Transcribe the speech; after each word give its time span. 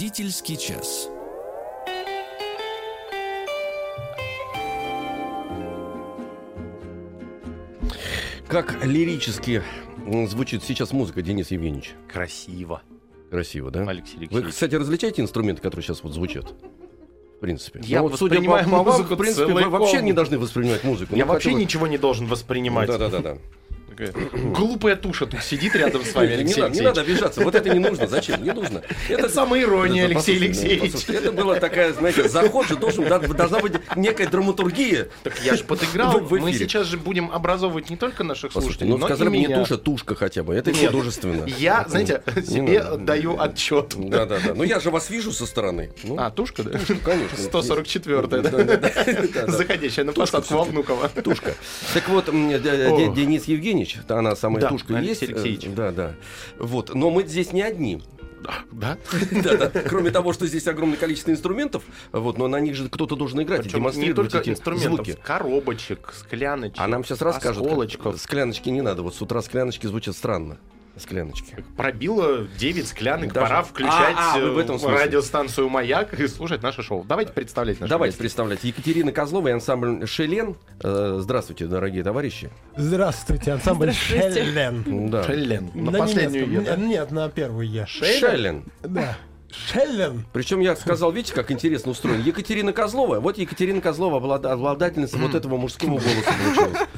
Родительский 0.00 0.56
час. 0.56 1.10
Как 8.48 8.82
лирически 8.84 9.62
звучит 10.26 10.62
сейчас 10.64 10.92
музыка, 10.92 11.20
Денис 11.20 11.50
Евгеньевич? 11.50 11.92
Красиво, 12.10 12.82
Красиво, 13.30 13.70
да? 13.70 13.82
Алексей 13.86 14.16
Вы, 14.16 14.22
Алексеевич. 14.22 14.54
кстати, 14.54 14.74
различаете 14.74 15.20
инструменты, 15.22 15.60
которые 15.60 15.84
сейчас 15.84 16.02
вот 16.02 16.14
звучат? 16.14 16.46
В 17.36 17.40
принципе. 17.40 17.80
Я 17.84 17.98
Ну, 18.00 18.08
вот 18.08 18.18
судя 18.18 18.40
по, 18.40 18.58
по 18.64 18.82
вам, 18.82 19.02
в 19.02 19.16
принципе, 19.16 19.46
вы 19.52 19.60
целиком. 19.60 19.70
вообще 19.70 20.02
не 20.02 20.12
должны 20.14 20.38
воспринимать 20.38 20.82
музыку. 20.82 21.14
Я 21.14 21.26
Ну, 21.26 21.32
вообще 21.32 21.50
хотя 21.50 21.56
бы- 21.58 21.62
ничего 21.62 21.86
не 21.86 21.98
должен 21.98 22.26
воспринимать. 22.26 22.88
Да-да-да. 22.88 23.36
Такая 24.06 24.30
Глупая 24.52 24.96
туша 24.96 25.26
тут 25.26 25.42
сидит 25.42 25.74
рядом 25.76 26.04
с 26.04 26.14
вами, 26.14 26.28
Не, 26.28 26.34
Алексей 26.34 26.70
не 26.70 26.80
надо 26.80 27.02
обижаться. 27.02 27.42
Вот 27.42 27.54
это 27.54 27.68
не 27.68 27.78
нужно. 27.78 28.06
Зачем? 28.06 28.42
Не 28.42 28.52
нужно. 28.52 28.82
Это 29.08 29.28
самая 29.28 29.62
ирония, 29.62 30.06
Алексей 30.06 30.38
ну, 30.38 30.46
Алексеевич. 30.46 31.08
Это 31.08 31.32
была 31.32 31.56
такая, 31.56 31.92
знаете, 31.92 32.28
заход 32.28 32.66
же 32.66 32.76
должен, 32.76 33.06
должна 33.06 33.60
быть 33.60 33.72
некая 33.96 34.28
драматургия. 34.28 35.08
Так 35.22 35.42
я 35.42 35.56
же 35.56 35.64
подыграл. 35.64 36.20
Мы 36.30 36.52
сейчас 36.52 36.86
же 36.86 36.96
будем 36.96 37.30
образовывать 37.30 37.90
не 37.90 37.96
только 37.96 38.24
наших 38.24 38.52
слушателей, 38.52 38.90
ну 38.90 38.98
но 38.98 39.06
сказали 39.06 39.30
не 39.30 39.48
туша, 39.48 39.76
тушка 39.76 40.14
хотя 40.14 40.42
бы. 40.42 40.54
Это 40.54 40.72
Нет. 40.72 40.86
художественно. 40.86 41.44
Я, 41.46 41.84
знаете, 41.88 42.22
себе 42.46 42.84
даю 42.98 43.38
отчет. 43.38 43.94
Да, 43.96 44.26
да, 44.26 44.38
да. 44.44 44.54
Ну 44.54 44.64
я 44.64 44.80
же 44.80 44.90
вас 44.90 45.10
вижу 45.10 45.32
со 45.32 45.46
стороны. 45.46 45.92
А, 46.16 46.30
тушка, 46.30 46.62
да? 46.62 46.78
конечно. 47.04 47.36
144-я, 47.36 48.22
Да, 48.22 48.38
да? 48.38 48.50
да, 48.50 48.64
да, 48.64 48.76
да, 48.76 48.90
да. 49.34 49.46
Заходящая 49.46 50.04
на 50.04 50.12
посадку 50.12 50.54
во. 50.54 50.64
Внуково. 50.64 51.08
Тушка. 51.08 51.54
Так 51.94 52.08
вот. 52.08 52.26
Денис 52.30 53.44
Евгеньевич, 53.44 53.89
да, 54.08 54.18
она 54.18 54.36
самая 54.36 54.60
Да, 54.62 54.68
тушка 54.68 54.92
и 54.94 54.96
Алексей 54.96 55.10
есть. 55.10 55.22
Алексеевич. 55.32 55.64
Э, 55.66 55.70
Да, 55.70 55.90
да. 55.92 56.14
Вот. 56.58 56.94
Но 56.94 57.10
мы 57.10 57.24
здесь 57.24 57.52
не 57.52 57.62
одни. 57.62 58.02
Да? 58.72 58.96
Да, 59.42 59.68
да. 59.68 59.82
Кроме 59.82 60.10
того, 60.10 60.32
что 60.32 60.46
здесь 60.46 60.66
огромное 60.66 60.96
количество 60.96 61.30
инструментов, 61.30 61.82
вот, 62.12 62.38
но 62.38 62.48
на 62.48 62.58
них 62.58 62.74
же 62.74 62.88
кто-то 62.88 63.14
должен 63.16 63.42
играть 63.42 63.60
и 63.60 63.62
Причем 63.64 63.78
не 63.78 63.82
демонстрировать 63.82 64.32
только 64.32 64.38
эти 64.38 64.50
инструментов, 64.50 65.06
звуки. 65.06 65.18
коробочек, 65.22 66.14
скляночек, 66.16 66.80
А 66.80 66.86
нам 66.88 67.04
сейчас 67.04 67.20
расскажут. 67.20 67.66
как-. 68.02 68.16
Скляночки 68.16 68.70
не 68.70 68.80
надо. 68.80 69.02
Вот 69.02 69.14
с 69.14 69.20
утра 69.20 69.42
скляночки 69.42 69.86
звучат 69.86 70.16
странно. 70.16 70.56
Скляночки. 71.00 71.56
Пробило 71.76 72.46
9 72.58 72.86
склянок, 72.86 73.32
Даже- 73.32 73.46
пора 73.46 73.62
включать 73.62 74.14
А, 74.16 74.34
а, 74.36 74.38
в 74.38 74.58
э, 74.58 74.62
этом 74.62 74.78
смысле. 74.78 74.98
радиостанцию 74.98 75.68
«Маяк» 75.68 76.18
и 76.18 76.26
слушать 76.28 76.62
наше 76.62 76.82
шоу. 76.82 77.04
Давайте 77.04 77.32
представлять 77.32 77.80
наше 77.80 77.90
Давайте 77.90 78.16
представлять. 78.18 78.62
Екатерина 78.64 79.12
Козлова 79.12 79.48
и 79.48 79.52
ансамбль 79.52 80.06
«Шелен». 80.06 80.56
Э, 80.82 81.18
Здравствуйте, 81.20 81.66
дорогие 81.66 82.02
товарищи. 82.04 82.50
Здравствуйте, 82.76 83.52
ансамбль 83.52 83.92
Здравствуйте. 83.92 84.44
Шеллен. 84.44 85.10
Да. 85.10 85.24
Шеллен. 85.24 85.70
На 85.74 85.90
На 85.90 85.98
последнюю. 85.98 86.50
«е», 86.52 86.60
да? 86.60 86.76
Нет, 86.76 87.10
на 87.10 87.28
первую 87.28 87.68
Е. 87.68 87.86
Шелен. 87.86 88.64
Да. 88.82 89.16
Шеллен. 89.52 90.24
Причем 90.32 90.60
я 90.60 90.76
сказал, 90.76 91.10
видите, 91.10 91.34
как 91.34 91.50
интересно 91.50 91.90
устроено. 91.90 92.22
Екатерина 92.22 92.72
Козлова. 92.72 93.18
Вот 93.18 93.36
Екатерина 93.36 93.80
Козлова, 93.80 94.20
облада- 94.20 94.52
обладательница 94.52 95.18
вот 95.18 95.34
этого 95.34 95.56
мужского 95.56 95.98
голоса 95.98 96.32
получилась. 96.44 96.88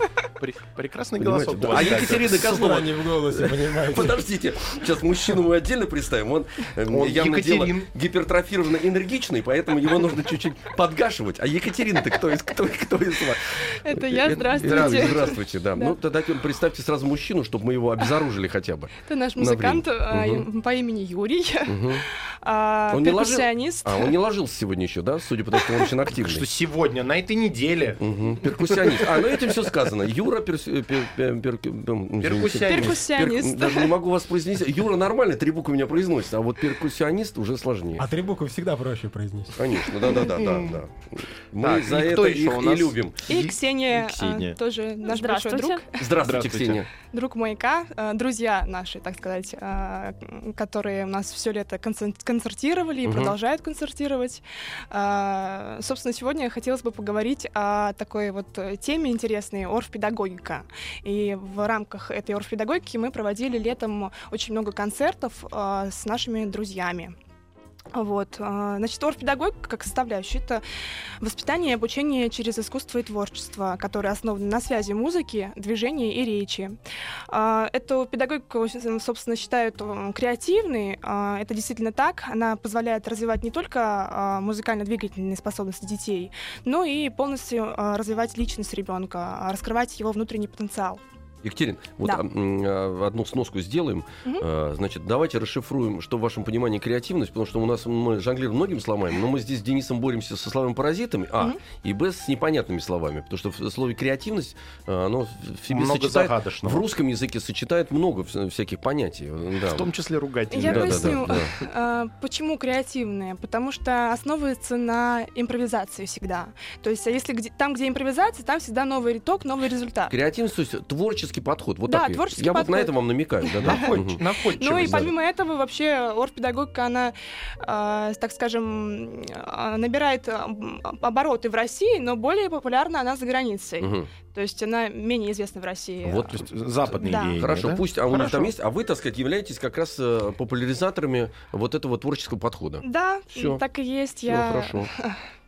Пре- 0.83 0.89
Прекрасный 0.93 1.19
Понимаете, 1.21 1.45
голосок. 1.47 1.61
да. 1.61 1.79
А 1.79 1.83
кстати. 1.83 2.03
Екатерина 2.03 2.35
утра 2.37 2.51
Козлова. 2.51 2.81
не 2.81 2.93
в 2.93 3.05
голосе, 3.05 3.49
понимаете. 3.49 3.95
Подождите, 3.95 4.55
сейчас 4.81 5.03
мужчину 5.03 5.43
мы 5.43 5.57
отдельно 5.57 5.87
представим. 5.87 6.33
Он, 6.33 6.47
э, 6.77 6.85
Он 6.87 7.09
явно 7.09 7.41
дело 7.41 7.67
гипертрофированно 7.95 8.77
энергичный, 8.77 9.43
поэтому 9.43 9.79
его 9.79 9.99
нужно 9.99 10.25
чуть-чуть 10.25 10.55
подгашивать. 10.77 11.37
А 11.39 11.47
Екатерина-то 11.47 12.11
кто 12.11 12.31
из, 12.31 12.43
кто, 12.43 12.67
кто 12.67 12.97
из 12.97 13.09
вас? 13.21 13.37
Это 13.85 14.07
я, 14.07 14.27
Э, 14.27 14.35
здравствуйте. 14.35 14.75
Здравствуйте, 14.77 15.09
здравствуйте, 15.09 15.59
да. 15.61 15.77
Да. 15.77 15.85
Ну, 15.85 15.95
тогда 15.95 16.21
представьте 16.43 16.83
сразу 16.83 17.07
мужчину, 17.07 17.45
чтобы 17.45 17.67
мы 17.67 17.73
его 17.75 17.91
обезоружили 17.93 18.49
хотя 18.49 18.77
бы. 18.77 18.89
Это 19.07 19.17
наш 19.17 19.35
На 19.37 19.41
музыкант 19.43 19.87
а, 19.89 20.27
Мгм. 20.27 20.63
по 20.63 20.75
имени 20.75 21.01
Юрий, 21.01 21.45
Мгм. 21.67 21.93
а, 22.43 22.93
Он 22.95 23.03
не 23.03 23.11
ложил- 23.11 23.37
перкуссионист. 23.37 23.83
А, 23.87 23.97
он 23.97 24.11
не 24.11 24.19
ложился 24.19 24.55
сегодня 24.57 24.85
еще, 24.85 25.03
да? 25.03 25.19
Судя 25.19 25.45
по 25.45 25.51
тому, 25.53 25.63
что 25.63 25.75
он 25.75 25.83
очень 25.83 26.01
активный. 26.01 26.31
Что 26.33 26.45
сегодня, 26.47 27.03
на 27.05 27.19
этой 27.19 27.37
неделе. 27.37 27.97
Мгм. 28.01 28.37
Перкуссионист. 28.37 29.05
А, 29.07 29.19
ну 29.19 29.29
этим 29.29 29.51
все 29.51 29.63
сказано. 29.63 30.03
Юра 30.03 30.41
перс- 30.41 30.67
Перкуссионист. 32.23 32.59
Перкуссионист. 32.59 33.49
Перк- 33.55 33.59
Даже 33.59 33.81
не 33.81 33.87
могу 33.87 34.11
вас 34.11 34.25
произнести. 34.25 34.71
Юра 34.71 34.97
нормально, 34.97 35.35
три 35.37 35.51
буквы 35.51 35.73
у 35.73 35.75
меня 35.75 35.87
произносит, 35.87 36.33
а 36.35 36.41
вот 36.41 36.59
перкуссионист 36.59 37.39
уже 37.39 37.57
сложнее. 37.59 37.97
А 38.01 38.09
три 38.09 38.23
буквы 38.23 38.49
всегда 38.49 38.77
проще 38.77 39.09
произнести. 39.09 39.53
Конечно, 39.57 40.01
да, 40.01 40.13
да, 40.13 40.25
да, 40.25 40.39
да, 40.39 40.61
да. 40.73 40.85
Мы 41.53 41.63
Так, 41.63 41.85
за 41.85 41.97
это 41.99 42.25
их 42.25 42.57
у 42.57 42.63
и 42.63 42.75
любим. 42.77 43.13
И 43.29 43.47
Ксения, 43.49 44.07
и 44.07 44.09
Ксения. 44.13 44.53
а, 44.53 44.57
тоже 44.57 44.95
наш 44.97 45.21
большой 45.21 45.53
друг, 45.53 45.81
Здравствуйте, 46.01 46.05
Здравствуйте. 46.05 46.49
Ксения. 46.49 46.87
друг 47.13 47.35
маяка, 47.37 47.85
а, 47.97 48.15
друзья 48.15 48.65
наши, 48.67 49.01
так 49.01 49.17
сказать, 49.19 49.55
а, 49.61 50.15
которые 50.57 51.05
у 51.05 51.09
нас 51.09 51.31
все 51.31 51.53
лето 51.53 51.77
концер- 51.77 52.15
концертировали 52.25 53.03
и 53.03 53.09
продолжают 53.09 53.63
концертировать. 53.63 54.43
А, 54.91 55.79
Собственно, 55.81 56.13
сегодня 56.15 56.49
хотелось 56.51 56.83
бы 56.83 56.91
поговорить 56.93 57.47
о 57.55 57.93
такой 57.95 58.31
вот 58.31 58.47
э, 58.59 58.77
теме 58.77 59.11
интересной 59.11 59.67
орфпедагогика. 59.67 60.52
И 61.03 61.37
в 61.39 61.67
рамках 61.67 62.11
этой 62.11 62.35
орфпедагогики 62.35 62.97
мы 62.97 63.11
проводили 63.11 63.59
летом 63.59 64.13
очень 64.31 64.53
много 64.53 64.73
концертов 64.73 65.45
а, 65.51 65.91
с 65.91 66.05
нашими 66.05 66.45
друзьями. 66.45 67.15
Вот, 67.95 68.37
а, 68.39 68.77
значит, 68.79 69.03
орфпедагогика 69.03 69.69
как 69.69 69.85
составляющая 69.85 70.39
это 70.39 70.63
воспитание 71.21 71.73
и 71.73 71.75
обучение 71.75 72.31
через 72.31 72.59
искусство 72.59 72.99
и 72.99 73.03
творчество, 73.03 73.77
которое 73.79 74.11
основано 74.11 74.47
на 74.47 74.61
связи 74.61 74.93
музыки, 74.93 75.53
движения 75.57 76.15
и 76.15 76.25
речи. 76.25 76.77
А, 77.29 77.69
Эту 77.73 78.07
педагогику, 78.11 78.67
собственно, 79.01 79.37
считают 79.37 79.77
креативной. 80.15 80.99
А, 81.03 81.39
Это 81.41 81.55
действительно 81.55 81.93
так. 81.93 82.25
Она 82.29 82.57
позволяет 82.57 83.07
развивать 83.09 83.43
не 83.43 83.51
только 83.51 84.39
музыкально-двигательные 84.43 85.37
способности 85.37 85.85
детей, 85.85 86.31
но 86.65 86.85
и 86.85 87.09
полностью 87.09 87.75
развивать 87.77 88.37
личность 88.37 88.75
ребенка, 88.75 89.49
раскрывать 89.51 89.99
его 89.99 90.13
внутренний 90.13 90.49
потенциал. 90.49 90.99
Екатерин, 91.45 91.79
вот 91.99 92.07
Да. 92.09 92.15
а, 92.21 92.23
а, 92.23 93.07
одну 93.07 93.25
сноску 93.25 93.61
сделаем. 93.61 94.05
А, 94.27 94.75
Значит, 94.77 95.07
давайте 95.07 95.39
расшифруем, 95.39 96.01
что 96.01 96.19
в 96.19 96.21
вашем 96.21 96.45
понимании 96.45 96.79
креативность, 96.79 97.31
потому 97.31 97.47
что 97.47 97.61
у 97.61 97.67
нас 97.67 97.87
мы 97.87 98.21
жонглируем 98.21 98.57
многими 98.57 98.79
словами, 98.79 99.17
но 99.19 99.27
мы 99.29 99.39
здесь 99.41 99.59
с 99.61 99.63
Денисом 99.63 100.01
боремся 100.01 100.37
со 100.37 100.51
словами 100.51 100.73
паразитами, 100.75 101.29
а, 101.31 101.45
Мгм. 101.49 101.59
и 101.85 101.93
б 101.93 102.13
с 102.13 102.29
непонятными 102.29 102.79
словами, 102.79 103.21
потому 103.21 103.39
что 103.39 103.51
в 103.51 103.71
слове 103.71 103.95
креативность, 103.95 104.57
оно 104.87 105.23
в 105.43 105.67
себе 105.67 105.81
Много 105.81 106.01
сочетает, 106.03 106.29
загадочного. 106.29 106.73
в 106.73 106.77
русском 106.77 107.07
языке 107.09 107.41
сочетает 107.41 107.91
много 107.91 108.23
вс- 108.23 108.51
всяких 108.51 108.81
понятий. 108.81 109.29
Да. 109.61 109.69
В 109.71 109.77
том 109.77 109.93
числе 109.93 110.19
ругательные. 110.19 110.65
Я 110.65 110.73
Да, 110.73 110.81
да, 110.81 110.87
да, 110.87 110.93
поясню, 110.93 111.27
да. 111.27 111.37
а, 111.75 112.07
почему 112.21 112.57
креативные. 112.59 113.35
Потому 113.37 113.73
что 113.73 114.13
основывается 114.13 114.77
на 114.77 115.27
импровизации 115.35 116.07
всегда. 116.07 116.49
То 116.83 116.91
есть, 116.91 117.05
если 117.07 117.33
где- 117.33 117.53
там, 117.57 117.75
где 117.75 117.89
импровизация, 117.89 118.45
там 118.45 118.61
всегда 118.61 118.85
новый 118.85 119.19
итог, 119.19 119.45
новый 119.45 119.69
результат. 119.69 120.11
Креативность, 120.11 120.57
то 120.57 120.63
есть 120.63 120.75
творческий 121.33 121.41
подход. 121.41 121.79
Вот 121.79 121.91
Да, 121.91 122.01
так 122.01 122.09
я- 122.11 122.15
творческий 122.15 122.45
Я 122.45 122.53
вот 122.53 122.59
на 122.59 122.65
подход. 122.65 122.83
это 122.85 122.93
вам 122.93 123.07
намекаю. 123.09 123.45
Да, 123.53 123.61
находчивость. 124.21 124.71
Ну 124.71 124.79
и 124.79 124.87
да. 124.87 124.99
помимо 124.99 125.23
этого 125.23 125.57
вообще 125.57 126.13
оргпедагогика, 126.15 126.87
она, 126.87 127.13
а, 127.61 128.13
так 128.21 128.33
скажем, 128.33 129.23
а, 129.35 129.77
набирает 129.77 130.29
обороты 131.01 131.49
в 131.51 131.55
России, 131.55 131.99
но 131.99 132.17
более 132.17 132.51
популярна 132.51 133.01
она 133.01 133.17
за 133.17 133.27
границей. 133.27 134.07
То 134.35 134.41
есть 134.41 134.63
она 134.63 134.89
менее 134.89 135.33
известна 135.33 135.61
в 135.61 135.65
России. 135.65 136.05
Вот, 136.11 136.29
То 136.31 136.37
есть 136.39 136.49
западные 136.51 137.13
Да. 137.13 137.23
веяния, 137.25 137.41
Хорошо, 137.41 137.69
да? 137.71 137.77
пусть 137.77 137.99
а 137.99 138.07
у 138.07 138.11
них 138.11 138.19
Хорошо. 138.19 138.37
там 138.39 138.45
есть, 138.45 138.61
а 138.61 138.71
вы, 138.71 138.85
так 138.85 138.97
сказать, 138.97 139.19
являетесь 139.19 139.59
как 139.59 139.77
раз 139.77 139.97
э, 139.99 140.33
популяризаторами 140.39 141.31
вот 141.53 141.75
этого 141.75 141.99
творческого 141.99 142.39
подхода. 142.39 142.81
Да, 142.85 143.21
Всё. 143.29 143.59
так 143.59 143.79
и 143.79 143.83
есть. 143.83 144.19
Всё 144.19 144.29
я 144.29 144.49
хорошо. 144.49 144.87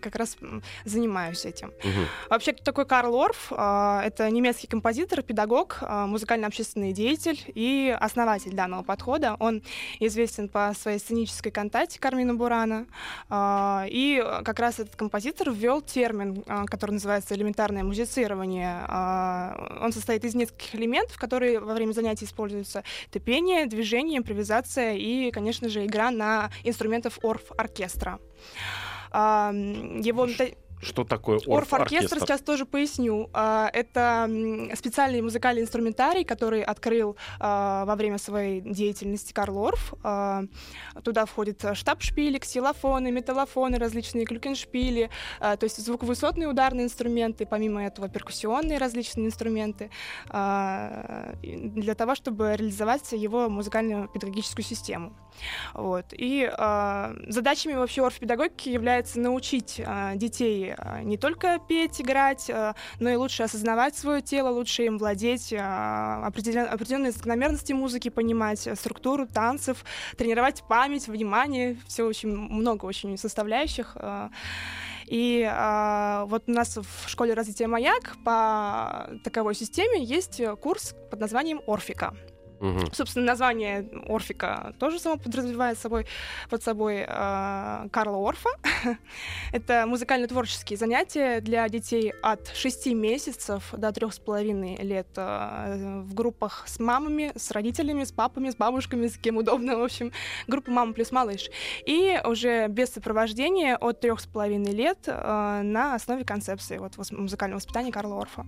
как 0.00 0.14
раз 0.16 0.36
занимаюсь 0.84 1.44
этим. 1.44 1.72
Мгм. 1.82 2.06
Вообще, 2.30 2.52
кто 2.52 2.62
такой 2.62 2.86
Карл 2.86 3.20
Орф? 3.20 3.48
А, 3.50 4.00
Это 4.04 4.30
немецкий 4.30 4.66
композитор, 4.68 5.22
педагог, 5.22 5.78
а, 5.82 6.06
музыкально-общественный 6.06 6.92
деятель 6.92 7.38
и 7.54 7.94
основатель 8.00 8.52
данного 8.54 8.82
подхода. 8.82 9.36
Он 9.40 9.62
известен 10.00 10.48
по 10.48 10.72
своей 10.78 10.98
сценической 10.98 11.50
кантате 11.52 11.98
Кармина 11.98 12.34
Бурана. 12.34 12.86
А, 13.28 13.84
И 13.88 14.24
как 14.44 14.58
раз 14.60 14.78
этот 14.78 14.94
композитор 14.96 15.50
ввел 15.50 15.80
термин, 15.82 16.42
который 16.66 16.92
называется 16.92 17.34
элементарное 17.34 17.82
музицирование 17.82 18.11
музицирование. 18.12 18.84
А, 18.88 19.78
Он 19.80 19.92
состоит 19.92 20.24
из 20.24 20.34
нескольких 20.34 20.74
элементов, 20.74 21.16
которые 21.18 21.60
во 21.60 21.74
время 21.74 21.92
занятий 21.92 22.24
используются. 22.24 22.82
Это 23.10 23.20
пение, 23.20 23.66
движение, 23.66 24.18
импровизация 24.18 24.94
и, 24.94 25.30
конечно 25.30 25.68
же, 25.68 25.84
игра 25.84 26.10
на 26.10 26.50
инструментах 26.64 27.12
орф-оркестра. 27.22 28.18
Его 29.12 30.26
мета- 30.26 30.56
Что 30.82 31.04
такое 31.04 31.36
Орф-оркестр 31.36 31.76
орф-оркестр? 31.76 32.20
сейчас 32.20 32.40
тоже 32.40 32.66
поясню. 32.66 33.30
А, 33.32 33.70
Это 33.72 34.28
специальный 34.74 35.22
музыкальный 35.22 35.62
инструментарий, 35.62 36.24
который 36.24 36.62
открыл 36.62 37.16
а, 37.38 37.84
во 37.84 37.94
время 37.94 38.18
своей 38.18 38.60
деятельности 38.60 39.32
Карл 39.32 39.64
Орф. 39.64 39.94
А, 40.02 40.42
Туда 41.04 41.24
входит 41.24 41.64
штаб-шпили, 41.74 42.38
ксилофоны, 42.38 43.12
металлофоны, 43.12 43.78
различные 43.78 44.26
клюкеншпили, 44.26 45.10
то 45.40 45.58
есть 45.62 45.78
звуковысотные 45.78 46.48
ударные 46.48 46.84
инструменты, 46.84 47.46
помимо 47.46 47.84
этого 47.84 48.08
перкуссионные 48.08 48.78
различные 48.78 49.26
инструменты, 49.26 49.90
для 51.42 51.94
того, 51.94 52.14
чтобы 52.14 52.54
реализовать 52.56 53.12
его 53.12 53.48
музыкальную 53.48 54.08
педагогическую 54.08 54.64
систему. 54.64 55.12
Вот. 55.74 56.06
И 56.12 56.50
а, 56.52 57.14
задачами 57.28 57.74
вообще 57.74 58.04
орфпедагогики 58.04 58.68
является 58.68 59.18
научить 59.18 59.80
а, 59.84 60.14
детей 60.14 60.74
а, 60.76 61.02
не 61.02 61.16
только 61.16 61.58
петь, 61.68 62.00
играть, 62.00 62.50
а, 62.50 62.74
но 63.00 63.10
и 63.10 63.16
лучше 63.16 63.42
осознавать 63.42 63.96
свое 63.96 64.20
тело, 64.22 64.50
лучше 64.50 64.84
им 64.84 64.98
владеть, 64.98 65.52
а, 65.56 66.24
определен- 66.26 66.68
определенные 66.68 67.12
закономерности 67.12 67.72
музыки 67.72 68.08
понимать, 68.08 68.66
а, 68.68 68.76
структуру 68.76 69.26
танцев, 69.26 69.84
тренировать 70.16 70.62
память, 70.68 71.08
внимание, 71.08 71.76
все 71.86 72.04
очень 72.04 72.28
много 72.28 72.84
очень 72.84 73.16
составляющих. 73.16 73.92
а. 73.96 74.30
И 75.12 75.46
а, 75.46 76.24
вот 76.24 76.44
у 76.46 76.52
нас 76.52 76.74
в 76.78 77.06
школе 77.06 77.34
развития 77.34 77.66
«Маяк» 77.66 78.16
по 78.24 79.10
таковой 79.22 79.54
системе 79.54 80.02
есть 80.02 80.40
курс 80.62 80.94
под 81.10 81.20
названием 81.20 81.60
«Орфика». 81.66 82.14
Мгм. 82.62 82.92
Собственно, 82.92 83.26
название 83.26 83.88
Орфика 84.06 84.72
тоже 84.78 85.00
само 85.00 85.16
подразумевает 85.16 85.78
собой, 85.78 86.06
под 86.48 86.62
собой 86.62 87.04
э, 87.08 87.88
Карла 87.90 88.28
Орфа. 88.28 88.50
Это 89.52 89.84
музыкально-творческие 89.88 90.76
занятия 90.76 91.40
для 91.40 91.68
детей 91.68 92.12
от 92.22 92.46
6 92.54 92.86
месяцев 92.94 93.74
до 93.76 93.88
3,5 93.88 94.80
лет 94.80 95.08
э, 95.16 96.02
в 96.04 96.14
группах 96.14 96.62
с 96.68 96.78
мамами, 96.78 97.32
с 97.34 97.50
родителями, 97.50 98.04
с 98.04 98.12
папами, 98.12 98.50
с 98.50 98.54
бабушками, 98.54 99.08
с 99.08 99.18
кем 99.18 99.38
удобно, 99.38 99.76
в 99.76 99.82
общем, 99.82 100.12
группа 100.46 100.70
«Мама 100.70 100.92
плюс 100.92 101.10
малыш». 101.10 101.50
И 101.84 102.20
уже 102.24 102.68
без 102.68 102.90
сопровождения 102.90 103.76
от 103.76 104.04
3,5 104.04 104.70
лет 104.70 104.98
э, 105.06 105.62
на 105.64 105.96
основе 105.96 106.24
концепции 106.24 106.78
вот, 106.78 106.92
музыкального 107.10 107.58
воспитания 107.58 107.90
Карла 107.90 108.20
Орфа. 108.20 108.46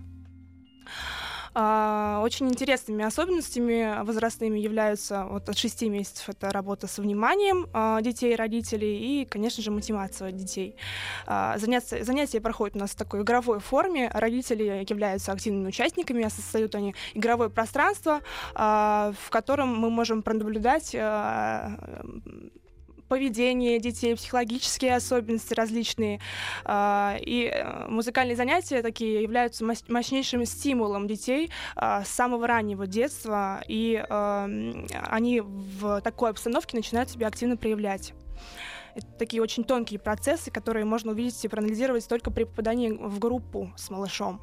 А, 1.57 2.19
Очень 2.21 2.49
интересными 2.49 3.05
особенностями 3.05 4.03
возрастными 4.03 4.59
являются 4.59 5.25
вот 5.25 5.47
от 5.47 5.57
6 5.57 5.83
месяцев 5.83 6.27
это 6.27 6.51
работа 6.51 6.87
со 6.87 7.01
вниманием 7.01 7.67
а, 7.71 8.01
детей 8.01 8.33
и 8.33 8.35
родителей 8.35 9.21
и, 9.21 9.25
конечно 9.25 9.63
же, 9.63 9.71
мотивация 9.71 10.33
детей. 10.33 10.75
А, 11.25 11.57
Занятия, 11.57 12.03
занятия 12.03 12.41
проходят 12.41 12.75
у 12.75 12.79
нас 12.79 12.91
в 12.91 12.95
такой 12.95 13.21
игровой 13.21 13.59
форме. 13.59 14.11
Родители 14.13 14.85
являются 14.89 15.31
активными 15.31 15.69
участниками, 15.69 16.27
создают 16.27 16.75
они 16.75 16.93
игровое 17.13 17.49
пространство, 17.49 18.21
в 18.53 19.29
котором 19.29 19.73
мы 19.77 19.89
можем 19.89 20.23
пронаблюдать 20.23 20.93
поведение 23.07 23.79
детей, 23.79 24.15
психологические 24.15 24.95
особенности 24.95 25.53
различные. 25.53 26.19
А, 26.63 27.17
И 27.19 27.45
э, 27.45 27.87
музыкальные 27.87 28.35
занятия 28.35 28.81
такие 28.81 29.21
являются 29.21 29.63
мощ- 29.63 29.85
мощнейшим 29.87 30.45
стимулом 30.45 31.07
детей 31.07 31.51
а, 31.75 32.03
с 32.03 32.09
самого 32.09 32.47
раннего 32.47 32.87
детства, 32.87 33.63
и 33.67 33.95
эм, 33.95 34.87
они 35.09 35.41
в 35.41 36.01
такой 36.01 36.29
обстановке 36.29 36.77
начинают 36.77 37.09
себя 37.09 37.27
активно 37.27 37.57
проявлять. 37.57 38.13
Это 38.95 39.07
такие 39.19 39.41
очень 39.43 39.65
тонкие 39.65 39.99
процессы, 39.99 40.51
которые 40.51 40.85
можно 40.85 41.11
увидеть 41.11 41.43
и 41.43 41.49
проанализировать 41.49 42.07
только 42.07 42.31
при 42.31 42.45
попадании 42.45 42.91
в 42.91 43.19
группу 43.19 43.73
с 43.75 43.89
малышом, 43.89 44.39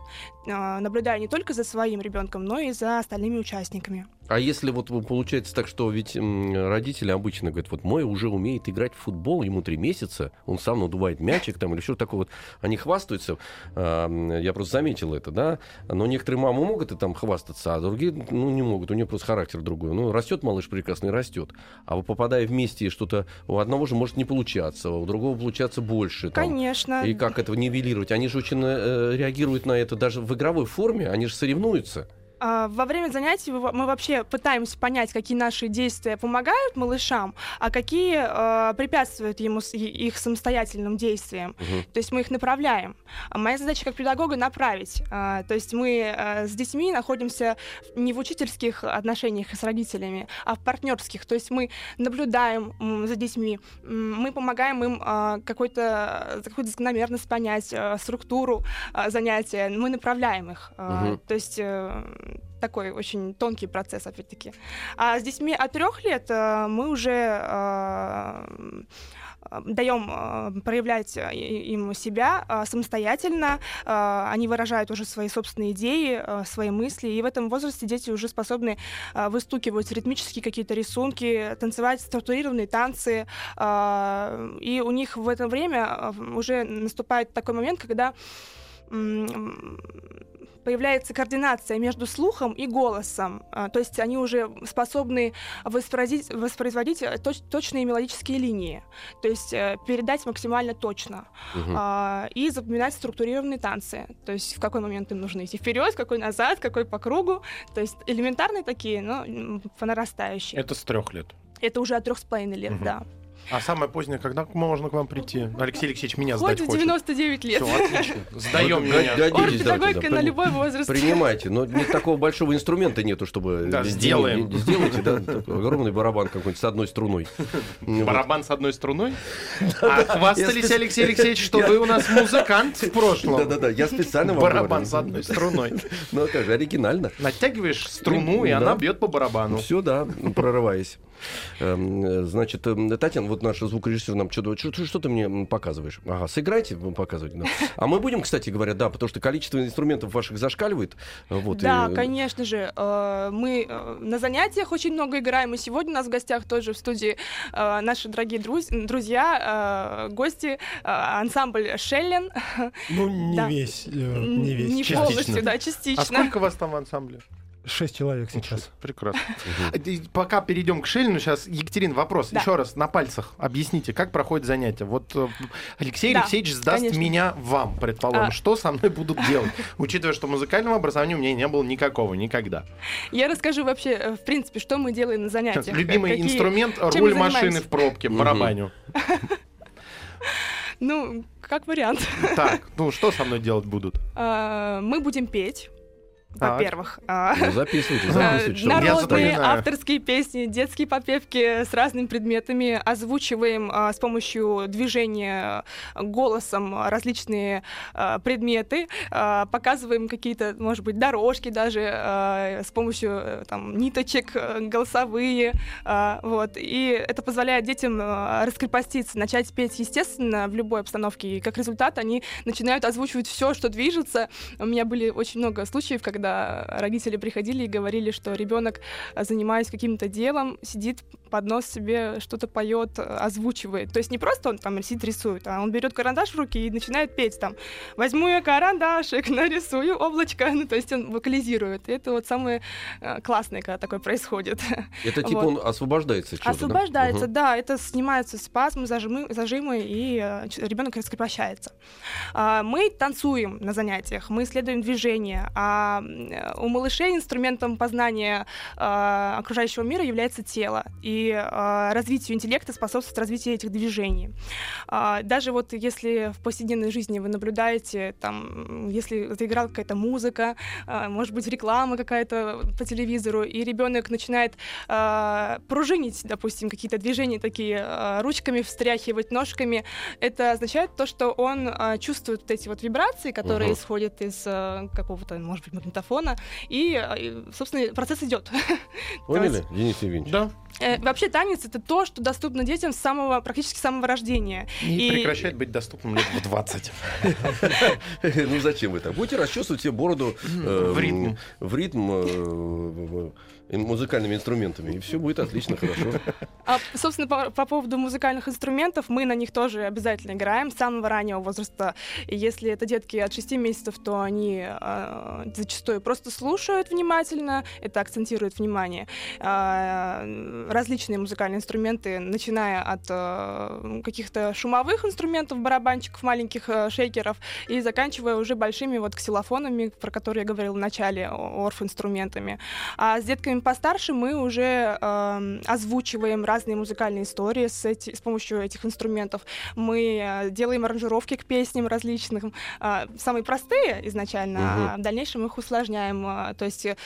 а, 0.46 0.78
наблюдая 0.80 1.18
не 1.18 1.26
только 1.28 1.54
за 1.54 1.64
своим 1.64 2.00
ребенком, 2.00 2.44
но 2.44 2.58
и 2.58 2.72
за 2.72 2.98
остальными 2.98 3.38
участниками. 3.38 4.06
А 4.32 4.38
если 4.38 4.70
вот 4.70 4.86
получается 5.06 5.54
так, 5.54 5.68
что 5.68 5.90
ведь 5.90 6.16
родители 6.16 7.10
обычно 7.10 7.50
говорят, 7.50 7.70
вот 7.70 7.84
мой 7.84 8.02
уже 8.02 8.30
умеет 8.30 8.66
играть 8.66 8.94
в 8.94 8.96
футбол, 8.96 9.42
ему 9.42 9.60
три 9.60 9.76
месяца, 9.76 10.32
он 10.46 10.58
сам 10.58 10.80
надувает 10.80 11.20
мячик 11.20 11.58
там 11.58 11.74
или 11.74 11.82
что 11.82 11.96
такое 11.96 12.20
вот, 12.20 12.28
они 12.62 12.78
хвастаются, 12.78 13.36
а, 13.74 14.08
я 14.38 14.54
просто 14.54 14.78
заметил 14.78 15.12
это, 15.12 15.30
да, 15.30 15.58
но 15.86 16.06
некоторые 16.06 16.40
мамы 16.40 16.64
могут 16.64 16.92
и 16.92 16.96
там 16.96 17.12
хвастаться, 17.12 17.74
а 17.74 17.80
другие, 17.80 18.10
ну, 18.30 18.48
не 18.48 18.62
могут, 18.62 18.90
у 18.90 18.94
нее 18.94 19.04
просто 19.04 19.26
характер 19.26 19.60
другой. 19.60 19.92
Ну, 19.92 20.12
растет 20.12 20.42
малыш 20.42 20.70
прекрасно 20.70 21.08
и 21.08 21.10
растет, 21.10 21.50
а 21.84 22.00
попадая 22.00 22.46
вместе, 22.46 22.88
что-то 22.88 23.26
у 23.48 23.58
одного 23.58 23.84
же 23.84 23.94
может 23.96 24.16
не 24.16 24.24
получаться, 24.24 24.90
у 24.90 25.04
другого 25.04 25.36
получаться 25.36 25.82
больше. 25.82 26.30
там. 26.30 26.44
Конечно. 26.44 27.04
И 27.04 27.12
как 27.12 27.38
этого 27.38 27.54
нивелировать? 27.54 28.10
Они 28.12 28.28
же 28.28 28.38
очень 28.38 28.62
э, 28.64 29.14
реагируют 29.14 29.66
на 29.66 29.72
это 29.72 29.94
даже 29.94 30.22
в 30.22 30.32
игровой 30.32 30.64
форме, 30.64 31.10
они 31.10 31.26
же 31.26 31.34
соревнуются. 31.34 32.08
А, 32.44 32.66
Во 32.66 32.86
время 32.86 33.08
занятий 33.12 33.52
мы 33.52 33.86
вообще 33.86 34.24
пытаемся 34.24 34.76
понять, 34.76 35.12
какие 35.12 35.38
наши 35.38 35.68
действия 35.68 36.16
помогают 36.16 36.74
малышам, 36.76 37.34
а 37.60 37.70
какие 37.70 38.16
э, 38.18 38.74
препятствуют 38.74 39.38
ему 39.38 39.60
их 39.60 40.18
самостоятельным 40.18 40.96
действиям. 40.96 41.54
Мгм. 41.60 41.84
То 41.92 41.98
есть 41.98 42.10
мы 42.10 42.20
их 42.20 42.30
направляем. 42.32 42.96
А 43.30 43.38
моя 43.38 43.58
задача 43.58 43.84
как 43.84 43.94
педагога 43.94 44.34
направить. 44.34 45.04
А, 45.10 45.44
то 45.44 45.54
есть 45.54 45.72
мы 45.72 46.14
с 46.48 46.50
детьми 46.52 46.90
находимся 46.92 47.56
не 47.94 48.12
в 48.12 48.18
учительских 48.18 48.82
отношениях 48.82 49.54
с 49.54 49.62
родителями, 49.62 50.26
а 50.44 50.56
в 50.56 50.58
партнерских. 50.64 51.24
То 51.26 51.34
есть 51.34 51.50
мы 51.52 51.70
наблюдаем 51.96 52.72
за 53.06 53.14
детьми, 53.14 53.60
мы 53.84 54.32
помогаем 54.32 54.82
им 54.82 55.00
а, 55.04 55.38
какой-то 55.44 56.42
какую-то 56.44 56.70
закономерность 56.70 57.28
понять, 57.28 57.72
а, 57.72 57.96
структуру 57.98 58.64
а, 58.92 59.10
занятия, 59.10 59.68
мы 59.68 59.90
направляем 59.90 60.50
их. 60.50 60.72
А, 60.76 61.04
Мгм. 61.04 61.18
То 61.28 61.34
есть 61.34 61.58
э, 61.58 62.31
такой 62.62 62.92
очень 62.92 63.34
тонкий 63.34 63.66
процесс, 63.66 64.06
опять-таки. 64.06 64.52
А 64.96 65.18
с 65.18 65.22
детьми 65.22 65.52
от 65.52 65.72
трех 65.72 66.04
лет 66.04 66.30
э, 66.30 66.66
мы 66.68 66.88
уже 66.88 67.10
э, 67.10 68.46
даем 69.66 70.08
э, 70.08 70.60
проявлять 70.60 71.16
им 71.16 71.92
себя 71.92 72.64
самостоятельно. 72.66 73.58
Они 73.84 74.46
выражают 74.46 74.90
уже 74.92 75.04
свои 75.04 75.28
собственные 75.28 75.72
идеи, 75.72 76.22
свои 76.44 76.70
мысли. 76.70 77.08
И 77.08 77.20
в 77.20 77.24
этом 77.24 77.48
возрасте 77.48 77.86
дети 77.86 78.10
уже 78.10 78.28
способны 78.28 78.78
выстукивать 79.14 79.90
ритмические 79.90 80.42
какие-то 80.42 80.74
рисунки, 80.74 81.56
танцевать 81.58 82.00
структурированные 82.00 82.68
танцы. 82.68 83.26
И 84.60 84.82
у 84.84 84.90
них 84.92 85.16
в 85.16 85.28
это 85.28 85.48
время 85.48 86.12
уже 86.34 86.62
наступает 86.62 87.32
такой 87.34 87.54
момент, 87.54 87.80
когда 87.80 88.14
появляется 90.64 91.14
координация 91.14 91.78
между 91.78 92.06
слухом 92.06 92.52
и 92.52 92.66
голосом. 92.66 93.42
А, 93.50 93.68
То 93.68 93.78
есть 93.78 93.98
они 94.00 94.16
уже 94.18 94.50
способны 94.64 95.32
воспроизводить, 95.64 96.32
воспроизводить 96.32 97.02
э, 97.02 97.16
точ- 97.22 97.42
точные 97.50 97.84
мелодические 97.84 98.38
линии. 98.38 98.82
То 99.22 99.28
есть 99.28 99.52
э, 99.52 99.76
передать 99.86 100.24
максимально 100.26 100.74
точно. 100.74 101.26
Мгм. 101.54 101.74
А, 101.76 102.28
И 102.34 102.50
запоминать 102.50 102.94
структурированные 102.94 103.58
танцы. 103.58 104.06
То 104.24 104.32
есть 104.32 104.56
в 104.56 104.60
какой 104.60 104.80
момент 104.80 105.10
им 105.12 105.20
нужно 105.20 105.44
идти 105.44 105.56
вперед, 105.58 105.94
какой 105.94 106.18
назад, 106.18 106.58
какой 106.60 106.84
по 106.84 106.98
кругу. 106.98 107.42
То 107.74 107.80
есть 107.80 107.96
элементарные 108.06 108.62
такие, 108.62 109.02
но 109.02 109.24
по 109.78 109.86
нарастающей. 109.86 110.58
Это 110.58 110.74
с 110.74 110.82
трех 110.84 111.12
лет. 111.12 111.26
Это 111.60 111.80
уже 111.80 111.94
от 111.96 112.04
трех 112.04 112.18
с 112.18 112.24
половиной 112.24 112.56
лет, 112.56 112.72
Мгм. 112.72 112.84
да. 112.84 113.02
А 113.50 113.60
самое 113.60 113.90
позднее, 113.90 114.18
когда 114.18 114.46
можно 114.54 114.88
к 114.88 114.92
вам 114.92 115.06
прийти? 115.06 115.48
Алексей 115.58 115.86
Алексеевич 115.86 116.16
меня 116.16 116.36
Хоть 116.36 116.58
сдать 116.58 116.66
хочет. 116.66 116.82
99 116.84 117.44
лет. 117.44 117.62
Все, 117.62 117.84
отлично. 117.84 118.14
Сдаем 118.32 118.84
меня. 118.84 119.16
давайте, 119.64 120.08
да, 120.08 120.16
на 120.16 120.20
любой 120.20 120.48
возраст. 120.50 120.88
Принимайте, 120.88 121.50
но 121.50 121.66
не 121.66 121.84
такого 121.84 122.16
большого 122.16 122.54
инструмента 122.54 123.02
нету, 123.02 123.26
чтобы... 123.26 123.66
Да, 123.70 123.84
сделаем. 123.84 124.50
Сделайте, 124.52 125.02
да, 125.02 125.16
огромный 125.46 125.92
барабан 125.92 126.28
какой-нибудь 126.28 126.58
с 126.58 126.64
одной 126.64 126.88
струной. 126.88 127.26
Барабан 127.80 128.44
с 128.44 128.50
одной 128.50 128.72
струной. 128.72 129.12
А 129.82 130.04
хвастались, 130.04 130.70
Алексей 130.70 131.04
Алексеевич, 131.04 131.44
что 131.44 131.58
вы 131.58 131.78
у 131.78 131.84
нас 131.84 132.08
музыкант 132.08 132.76
в 132.76 132.90
прошлом. 132.90 133.38
Да-да-да, 133.38 133.68
я 133.68 133.86
специально 133.86 134.32
вам 134.32 134.42
Барабан 134.42 134.86
с 134.86 134.94
одной 134.94 135.24
струной. 135.24 135.72
Ну, 136.12 136.26
как 136.32 136.44
же, 136.44 136.52
оригинально. 136.52 137.10
Натягиваешь 137.18 137.86
струну, 137.88 138.44
и 138.44 138.50
Да. 138.50 138.58
она 138.58 138.76
бьет 138.76 139.00
по 139.00 139.08
барабану. 139.08 139.58
Все, 139.58 139.82
да, 139.82 140.06
прорываясь. 140.34 140.98
Эм, 141.60 142.04
э, 142.04 142.22
Значит, 142.24 142.66
эм, 142.66 142.96
Татьяна, 142.98 143.28
вот 143.28 143.42
наш 143.42 143.58
звукорежиссер 143.60 144.14
нам 144.14 144.30
что-то, 144.30 144.56
что, 144.56 144.84
что 144.86 144.98
ты 144.98 145.08
мне 145.08 145.46
показываешь? 145.46 146.00
Ага, 146.06 146.26
сыграйте, 146.28 146.74
вы 146.76 146.92
показываете. 146.92 147.38
да. 147.38 147.46
А 147.76 147.86
мы 147.86 148.00
будем, 148.00 148.22
кстати 148.22 148.50
говоря, 148.50 148.74
да, 148.74 148.90
потому 148.90 149.08
что 149.08 149.20
количество 149.20 149.58
инструментов 149.64 150.14
ваших 150.14 150.38
зашкаливает. 150.38 150.96
Вот, 151.28 151.58
Да, 151.58 151.88
и- 151.90 151.94
конечно 151.94 152.44
же. 152.44 152.72
э, 152.74 153.30
Мы 153.32 153.66
э, 153.68 153.96
на 154.00 154.18
занятиях 154.18 154.72
очень 154.72 154.92
много 154.92 155.18
играем, 155.18 155.54
и 155.54 155.56
сегодня 155.58 155.90
у 155.92 155.94
нас 155.94 156.06
в 156.06 156.10
гостях 156.10 156.44
тоже 156.44 156.72
в 156.72 156.76
студии 156.76 157.16
наши 157.52 158.08
дорогие 158.08 158.40
друз- 158.40 158.68
друзья, 158.86 160.08
гости, 160.12 160.58
ансамбль 160.82 161.76
Шеллен. 161.76 162.30
Ну, 162.90 163.08
не 163.08 163.36
Да. 163.36 163.48
весь, 163.48 163.86
не 163.86 164.54
весь. 164.54 164.70
Не 164.72 164.84
частично. 164.84 165.04
полностью, 165.06 165.42
да, 165.42 165.58
частично. 165.58 166.02
А 166.02 166.06
сколько 166.06 166.38
вас 166.38 166.54
там 166.54 166.70
в 166.70 166.76
ансамбле? 166.76 167.20
Шесть 167.64 167.96
человек 167.96 168.28
сейчас. 168.32 168.70
Прекрасно. 168.80 169.20
А, 169.72 169.78
Пока 170.12 170.40
перейдем 170.40 170.82
к 170.82 170.86
Шельну, 170.86 171.20
сейчас, 171.20 171.46
Екатерин, 171.46 171.92
вопрос. 171.94 172.30
Да. 172.30 172.40
Еще 172.40 172.56
раз, 172.56 172.74
на 172.74 172.88
пальцах 172.88 173.34
объясните, 173.38 173.92
как 173.92 174.10
проходит 174.10 174.46
занятие. 174.46 174.84
Вот 174.84 175.12
э, 175.14 175.28
Алексей 175.78 176.12
Да, 176.12 176.22
Алексеевич 176.22 176.54
сдаст 176.54 176.78
конечно. 176.80 176.98
меня 176.98 177.34
вам, 177.38 177.78
предположим. 177.78 178.26
А. 178.28 178.30
Что 178.32 178.56
со 178.56 178.72
мной 178.72 178.90
будут 178.90 179.18
делать? 179.28 179.50
Учитывая, 179.78 180.12
что 180.12 180.26
музыкального 180.26 180.74
образования 180.74 181.14
у 181.14 181.18
меня 181.18 181.34
не 181.34 181.46
было 181.46 181.62
никакого, 181.62 182.14
никогда. 182.14 182.64
Я 183.12 183.28
расскажу 183.28 183.64
вообще, 183.64 183.90
э, 183.90 184.16
в 184.16 184.24
принципе, 184.24 184.58
что 184.58 184.76
мы 184.78 184.92
делаем 184.92 185.22
на 185.22 185.28
занятиях. 185.28 185.64
Сейчас, 185.64 185.76
любимый 185.76 186.10
какие- 186.10 186.26
инструмент, 186.26 186.76
руль 186.80 187.14
машины 187.14 187.60
в 187.60 187.68
пробке, 187.68 188.08
барабаню. 188.08 188.72
Ну, 190.80 191.24
как 191.40 191.68
вариант. 191.68 192.00
Так, 192.34 192.62
ну 192.76 192.90
что 192.90 193.12
со 193.12 193.24
мной 193.24 193.38
делать 193.38 193.66
будут? 193.66 194.00
Э, 194.16 194.80
Мы 194.82 194.98
будем 195.00 195.28
петь. 195.28 195.70
Во-первых. 196.34 196.98
А, 197.06 197.34
Ну, 197.38 197.50
записывайте, 197.52 198.08
Э, 198.08 198.12
записывайте. 198.12 198.66
Народные 198.66 199.36
авторские 199.38 199.98
песни, 199.98 200.46
детские 200.46 200.86
попевки 200.86 201.64
с 201.64 201.72
разными 201.74 202.06
предметами, 202.06 202.80
озвучиваем 202.84 203.70
а, 203.72 203.92
с 203.92 203.98
помощью 203.98 204.64
движения 204.68 205.64
а, 205.94 206.02
голосом 206.02 206.74
а, 206.74 206.90
различные 206.90 207.62
а, 207.94 208.18
предметы, 208.18 208.88
а, 209.10 209.46
показываем 209.46 210.08
какие-то, 210.08 210.54
может 210.58 210.84
быть, 210.84 210.98
дорожки 210.98 211.48
даже 211.50 211.88
а, 211.92 212.62
с 212.64 212.70
помощью 212.70 213.10
э, 213.12 213.44
там, 213.46 213.76
ниточек 213.76 214.30
э, 214.34 214.60
голосовые, 214.60 215.52
а, 215.84 216.20
вот. 216.22 216.52
И 216.56 216.88
это 217.06 217.22
позволяет 217.22 217.64
детям 217.64 217.98
а, 218.00 218.44
раскрепоститься, 218.46 219.18
начать 219.18 219.52
петь, 219.52 219.78
естественно, 219.78 220.48
в 220.48 220.54
любой 220.54 220.80
обстановке. 220.80 221.36
И 221.36 221.40
как 221.40 221.58
результат 221.58 221.98
они 221.98 222.22
начинают 222.44 222.84
озвучивать 222.84 223.26
все, 223.28 223.54
что 223.54 223.68
движется. 223.68 224.28
У 224.58 224.66
меня 224.66 224.84
были 224.84 225.10
очень 225.10 225.40
много 225.40 225.64
случаев, 225.66 226.02
когда 226.02 226.21
родители 226.22 227.16
приходили 227.16 227.64
и 227.64 227.66
говорили, 227.66 228.10
что 228.10 228.32
ребенок, 228.34 228.80
э, 229.14 229.24
занимаясь 229.24 229.70
каким-то 229.70 230.08
делом, 230.08 230.58
сидит 230.62 231.02
под 231.30 231.46
нос 231.46 231.66
себе 231.66 232.20
что-то 232.20 232.46
поет, 232.46 232.98
э, 232.98 233.02
озвучивает. 233.02 233.92
То 233.92 233.98
есть 233.98 234.10
не 234.10 234.18
просто 234.18 234.50
он 234.50 234.58
там 234.58 234.82
сидит 234.82 235.04
рисует, 235.04 235.46
а 235.46 235.60
он 235.62 235.70
берет 235.72 235.92
карандаш 235.94 236.30
в 236.30 236.38
руки 236.38 236.66
и 236.66 236.70
начинает 236.70 237.16
петь 237.16 237.40
там. 237.40 237.54
Возьму 237.96 238.28
я 238.28 238.40
карандашик, 238.42 239.28
нарисую 239.30 239.96
облачко. 239.96 240.50
Ну, 240.52 240.66
то 240.66 240.76
есть 240.76 240.92
он 240.92 241.10
вокализирует. 241.10 241.88
И 241.88 241.92
это 241.92 242.12
вот 242.12 242.26
самое 242.26 242.60
э, 243.00 243.20
классное, 243.22 243.60
когда 243.62 243.78
такое 243.78 243.98
происходит. 243.98 244.60
Это 245.04 245.22
типа 245.22 245.40
Вот. 245.40 245.44
он 245.46 245.68
освобождается 245.68 246.36
от 246.36 246.42
да? 246.42 246.50
Освобождается, 246.50 247.24
Мгм. 247.24 247.32
да, 247.32 247.56
это 247.56 247.78
снимаются 247.78 248.38
спазмы, 248.38 248.86
зажимы, 248.86 249.26
зажимы, 249.30 249.80
и 249.84 250.16
ребенок 250.58 250.96
раскрепощается. 250.96 251.72
А, 252.34 252.62
Мы 252.62 252.90
танцуем 252.90 253.58
на 253.60 253.72
занятиях, 253.72 254.30
мы 254.30 254.42
исследуем 254.44 254.82
движение, 254.82 255.50
а 255.54 256.02
у 256.56 256.68
малышей 256.68 257.14
инструментом 257.14 257.76
познания 257.76 258.46
а, 258.76 259.36
окружающего 259.38 259.82
мира 259.82 260.04
является 260.04 260.42
тело, 260.42 260.84
и 261.02 261.32
а, 261.34 261.92
развитию 261.94 262.36
интеллекта 262.36 262.72
способствует 262.72 263.18
развитие 263.18 263.54
этих 263.54 263.70
движений. 263.70 264.30
А, 264.88 265.22
Даже 265.22 265.52
вот 265.52 265.72
если 265.72 266.32
в 266.32 266.42
повседневной 266.42 266.90
жизни 266.90 267.18
вы 267.18 267.28
наблюдаете, 267.28 268.14
там, 268.20 268.88
если 268.88 269.32
заиграла 269.34 269.68
какая-то 269.68 269.94
музыка, 269.94 270.56
а, 270.86 271.08
может 271.08 271.34
быть, 271.34 271.46
реклама 271.46 271.96
какая-то 271.96 272.60
по 272.78 272.84
телевизору, 272.84 273.42
и 273.42 273.64
ребенок 273.64 274.10
начинает 274.10 274.54
а, 274.88 275.58
пружинить, 275.68 276.20
допустим, 276.24 276.68
какие-то 276.68 276.98
движения 276.98 277.38
такие, 277.38 277.80
а, 277.82 278.22
ручками 278.22 278.62
встряхивать, 278.62 279.30
ножками, 279.30 279.84
это 280.20 280.52
означает 280.52 280.96
то, 280.96 281.06
что 281.06 281.30
он 281.30 281.68
а, 281.72 281.98
чувствует 281.98 282.42
вот 282.42 282.50
эти 282.50 282.68
вот 282.68 282.82
вибрации, 282.82 283.30
которые 283.32 283.70
Мгм. 283.70 283.78
исходят 283.78 284.20
из 284.20 284.42
а, 284.46 284.88
какого-то, 284.94 285.38
может 285.38 285.64
быть, 285.64 285.74
магнитофона, 285.74 286.01
и, 286.68 286.94
а, 286.94 287.14
и, 287.14 287.32
собственно, 287.56 287.92
процесс 287.94 288.22
идет. 288.22 288.50
Поняли, 289.26 289.64
Денис 289.70 289.96
Евгеньевич? 290.02 290.32
Да. 290.32 290.50
Э, 290.80 290.98
Вообще 291.00 291.28
танец 291.28 291.64
это 291.64 291.80
то, 291.80 292.04
что 292.06 292.22
доступно 292.22 292.64
детям 292.64 292.92
с 292.92 292.96
самого, 292.96 293.40
практически 293.40 293.76
с 293.78 293.80
самого 293.82 294.06
рождения. 294.06 294.66
И, 294.82 295.08
И- 295.08 295.10
прекращает 295.10 295.56
быть 295.56 295.70
доступным 295.70 296.16
лет 296.16 296.24
в 296.34 296.42
20. 296.42 296.92
Ну 298.48 298.60
зачем 298.60 298.92
вы 298.92 299.00
так? 299.00 299.14
Будете 299.14 299.36
расчесывать 299.36 299.80
себе 299.82 299.92
бороду 299.92 300.34
э, 300.44 300.92
В 300.92 300.98
ритм. 300.98 301.34
в 301.60 301.76
ритм 301.76 302.10
э, 302.10 302.22
в- 302.22 303.06
в- 303.28 303.32
музыкальными 303.76 304.34
инструментами, 304.34 304.96
и 304.96 304.98
все 304.98 305.18
будет 305.18 305.38
отлично, 305.38 305.76
хорошо. 305.76 306.12
А, 306.64 306.78
собственно, 306.94 307.26
по, 307.26 307.50
по 307.50 307.66
поводу 307.66 307.98
музыкальных 307.98 308.48
инструментов, 308.48 309.08
мы 309.08 309.24
на 309.24 309.34
них 309.34 309.50
тоже 309.50 309.84
обязательно 309.84 310.32
играем 310.32 310.70
с 310.70 310.74
самого 310.74 311.08
раннего 311.08 311.40
возраста. 311.40 311.94
И 312.28 312.36
если 312.36 312.70
это 312.70 312.86
детки 312.86 313.16
от 313.16 313.32
6 313.32 313.52
месяцев, 313.52 313.98
то 313.98 314.20
они 314.20 314.64
а, 314.64 315.44
зачастую 315.54 316.00
просто 316.00 316.30
слушают 316.30 316.90
внимательно, 316.90 317.64
это 317.80 318.00
акцентирует 318.00 318.58
внимание. 318.58 319.08
А, 319.40 320.24
различные 320.68 321.18
музыкальные 321.18 321.58
инструменты, 321.58 322.18
начиная 322.18 322.82
от 322.82 323.02
а, 323.08 324.00
каких-то 324.04 324.54
шумовых 324.54 325.04
инструментов, 325.04 325.58
барабанчиков, 325.58 326.22
маленьких 326.22 326.68
а, 326.68 326.90
шейкеров, 326.90 327.38
и 327.68 327.80
заканчивая 327.80 328.36
уже 328.36 328.54
большими 328.54 328.98
вот 328.98 329.14
ксилофонами, 329.16 329.88
про 329.88 330.10
которые 330.10 330.42
я 330.42 330.46
говорила 330.46 330.74
в 330.74 330.78
начале, 330.78 331.28
орф-инструментами. 331.28 332.58
А 332.96 333.20
с 333.20 333.24
детками 333.24 333.60
постарше 333.62 334.12
мы 334.12 334.34
уже 334.34 334.98
эм, 335.00 335.60
озвучиваем 335.66 336.44
разные 336.44 336.76
музыкальные 336.76 337.22
истории 337.22 337.66
с, 337.66 337.84
эти- 337.84 338.14
с 338.14 338.20
помощью 338.20 338.60
этих 338.62 338.84
инструментов. 338.84 339.42
Мы 339.76 340.18
э, 340.22 340.50
делаем 340.50 340.84
аранжировки 340.84 341.36
к 341.36 341.44
песням 341.44 341.86
различным, 341.86 342.52
э, 342.80 343.06
самые 343.18 343.42
простые 343.44 344.06
изначально, 344.08 344.58
Мгм. 344.60 344.88
а 344.88 344.96
в 344.98 345.02
дальнейшем 345.02 345.46
их 345.46 345.58
усложняем. 345.58 346.26
э, 346.26 346.54
то 346.54 346.64
есть 346.64 346.86
э, 346.86 346.96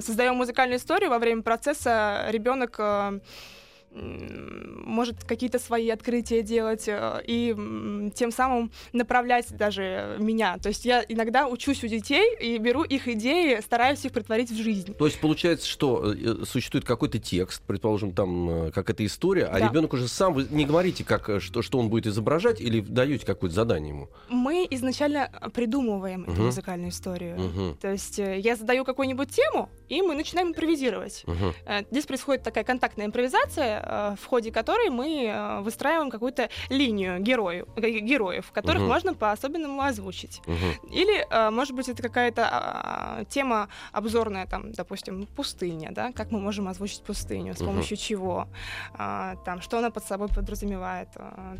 создаем 0.00 0.34
музыкальную 0.36 0.78
историю, 0.78 1.10
во 1.10 1.18
время 1.18 1.42
процесса 1.42 2.26
ребенок 2.30 2.76
э, 2.78 3.20
может 3.92 5.24
какие-то 5.24 5.58
свои 5.58 5.90
открытия 5.90 6.42
делать 6.42 6.84
э, 6.86 7.22
и 7.26 8.10
тем 8.14 8.30
самым 8.30 8.70
направлять 8.92 9.54
даже 9.56 10.16
меня. 10.18 10.58
То 10.58 10.68
есть 10.68 10.84
я 10.84 11.04
иногда 11.08 11.48
учусь 11.48 11.82
у 11.84 11.88
детей 11.88 12.36
и 12.40 12.58
беру 12.58 12.82
их 12.84 13.08
идеи, 13.08 13.60
стараюсь 13.60 14.04
их 14.04 14.12
притворить 14.12 14.50
в 14.50 14.56
жизнь. 14.56 14.94
То 14.94 15.06
есть 15.06 15.20
получается, 15.20 15.66
что 15.66 16.12
э, 16.12 16.44
существует 16.44 16.84
какой-то 16.84 17.18
текст, 17.18 17.62
предположим, 17.66 18.12
там 18.12 18.66
э, 18.66 18.70
как 18.70 18.90
эта 18.90 19.04
история, 19.04 19.44
а 19.46 19.58
Да. 19.58 19.68
ребенок 19.68 19.92
уже 19.92 20.06
сам, 20.08 20.34
вы 20.34 20.46
не 20.50 20.64
говорите, 20.66 21.04
как, 21.04 21.28
э, 21.28 21.40
что, 21.40 21.62
что 21.62 21.78
он 21.78 21.88
будет 21.90 22.06
изображать, 22.06 22.60
или 22.60 22.80
даете 22.80 23.26
какое-то 23.26 23.54
задание 23.56 23.90
ему? 23.90 24.08
Мы 24.28 24.66
изначально 24.70 25.30
придумываем 25.52 26.22
эту 26.22 26.32
Мгм. 26.32 26.44
музыкальную 26.46 26.90
историю. 26.90 27.38
Мгм, 27.38 27.76
То 27.80 27.90
есть 27.90 28.18
э, 28.18 28.38
я 28.38 28.56
задаю 28.56 28.84
какую-нибудь 28.84 29.30
тему, 29.30 29.68
и 29.88 30.00
мы 30.02 30.14
начинаем 30.14 30.48
импровизировать. 30.48 31.24
Э, 31.66 31.82
Здесь 31.90 32.06
происходит 32.06 32.42
такая 32.44 32.64
контактная 32.64 33.06
импровизация, 33.06 33.79
э, 33.79 33.79
в 34.16 34.26
ходе 34.26 34.50
которой 34.52 34.90
мы 34.90 35.24
э, 35.26 35.60
выстраиваем 35.60 36.10
какую-то 36.10 36.48
линию 36.68 37.20
герою, 37.20 37.66
ге- 37.76 38.00
героев, 38.00 38.50
которых 38.52 38.80
Мгм. 38.82 38.88
можно 38.88 39.14
по-особенному 39.14 39.80
озвучить. 39.82 40.40
Мгм. 40.46 40.88
Или, 40.92 41.26
э, 41.30 41.50
может 41.50 41.74
быть, 41.74 41.88
это 41.88 42.02
какая-то 42.02 42.48
а, 42.50 43.24
тема 43.28 43.68
обзорная, 43.92 44.46
там, 44.46 44.72
допустим, 44.72 45.26
пустыня, 45.36 45.90
да, 45.92 46.12
как 46.12 46.30
мы 46.30 46.40
можем 46.40 46.68
озвучить 46.68 47.02
пустыню, 47.02 47.54
с 47.54 47.58
помощью 47.58 47.96
чего, 47.96 48.48
а, 48.94 49.36
там, 49.44 49.60
что 49.60 49.78
она 49.78 49.90
под 49.90 50.04
собой 50.04 50.28
подразумевает. 50.28 51.08
а. 51.16 51.54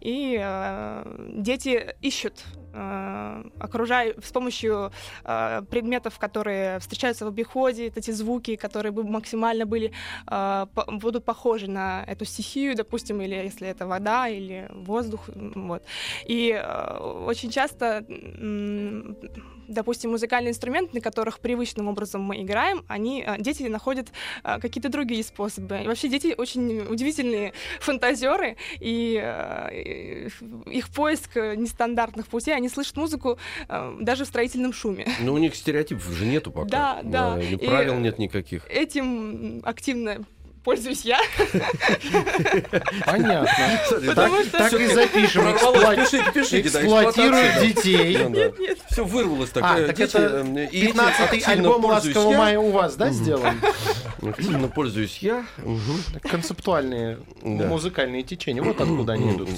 И 0.00 0.38
э, 0.40 1.04
дети 1.34 1.94
ищут, 2.00 2.44
э, 2.74 3.44
окружая, 3.60 4.14
с 4.22 4.30
помощью 4.32 4.90
э, 5.24 5.62
предметов, 5.70 6.18
которые 6.18 6.78
встречаются 6.78 7.24
в 7.24 7.28
обиходе, 7.28 7.86
эти 7.96 8.10
звуки, 8.12 8.56
которые 8.56 8.92
бы 8.92 9.04
максимально 9.04 9.66
были, 9.66 9.92
э, 10.30 10.66
будут 10.86 11.24
похожи 11.24 11.57
на 11.66 12.04
эту 12.06 12.24
стихию, 12.24 12.76
допустим, 12.76 13.20
или 13.20 13.34
если 13.34 13.66
это 13.68 13.86
вода 13.86 14.28
или 14.28 14.68
воздух, 14.70 15.28
вот. 15.34 15.82
И 16.26 16.50
э, 16.50 16.96
очень 17.26 17.50
часто, 17.50 18.04
м, 18.08 19.16
допустим, 19.68 20.10
музыкальные 20.10 20.50
инструменты, 20.52 20.94
на 20.94 21.00
которых 21.00 21.40
привычным 21.40 21.88
образом 21.88 22.22
мы 22.22 22.42
играем, 22.42 22.84
они, 22.88 23.24
э, 23.26 23.36
дети 23.38 23.62
находят 23.64 24.08
э, 24.44 24.58
какие-то 24.60 24.88
другие 24.88 25.22
способы. 25.24 25.80
И 25.82 25.86
вообще 25.86 26.08
дети 26.08 26.34
очень 26.36 26.80
удивительные 26.88 27.52
фантазеры, 27.80 28.56
и 28.80 29.18
э, 29.22 30.28
их 30.66 30.88
поиск 30.90 31.36
э, 31.36 31.54
нестандартных 31.56 32.26
путей, 32.28 32.54
они 32.54 32.68
слышат 32.68 32.96
музыку 32.96 33.38
э, 33.68 33.96
даже 34.00 34.24
в 34.24 34.28
строительном 34.28 34.72
шуме. 34.72 35.06
Ну, 35.20 35.32
у 35.34 35.38
них 35.38 35.54
стереотипов 35.54 36.04
же 36.12 36.24
нету 36.26 36.50
пока. 36.50 36.68
Да, 36.68 37.00
да. 37.02 37.40
и 37.42 37.54
И- 37.54 37.66
правил 37.66 37.98
нет 37.98 38.18
никаких. 38.18 38.66
Этим 38.70 39.60
активно 39.64 40.24
пользуюсь 40.64 41.02
я, 41.02 41.18
Понятно. 43.06 43.48
Потому 44.06 44.36
Так, 44.36 44.46
что- 44.46 44.58
так 44.58 44.72
и 44.74 44.86
запишем. 44.86 45.50
Эксплуатируют 45.50 47.60
детей. 47.62 48.18
Все 48.90 49.04
вырвалось 49.04 49.50
так. 49.50 49.64
А, 49.64 49.78
э, 49.78 49.86
так 49.86 50.00
это 50.00 50.44
э, 50.44 50.68
и 50.70 50.86
этим 50.86 50.96
15-й 50.96 51.24
активно 51.38 51.52
альбом 51.52 51.84
«Ласкового 51.84 52.36
мая» 52.36 52.58
у 52.58 52.70
вас, 52.70 52.96
да, 52.96 53.10
сделан? 53.10 53.60
Активно 54.22 54.68
пользуюсь 54.68 55.18
я. 55.18 55.44
Концептуальные 56.22 57.18
музыкальные 57.42 58.22
течения. 58.22 58.62
Вот 58.62 58.80
откуда 58.80 59.14
они 59.14 59.32
идут. 59.32 59.48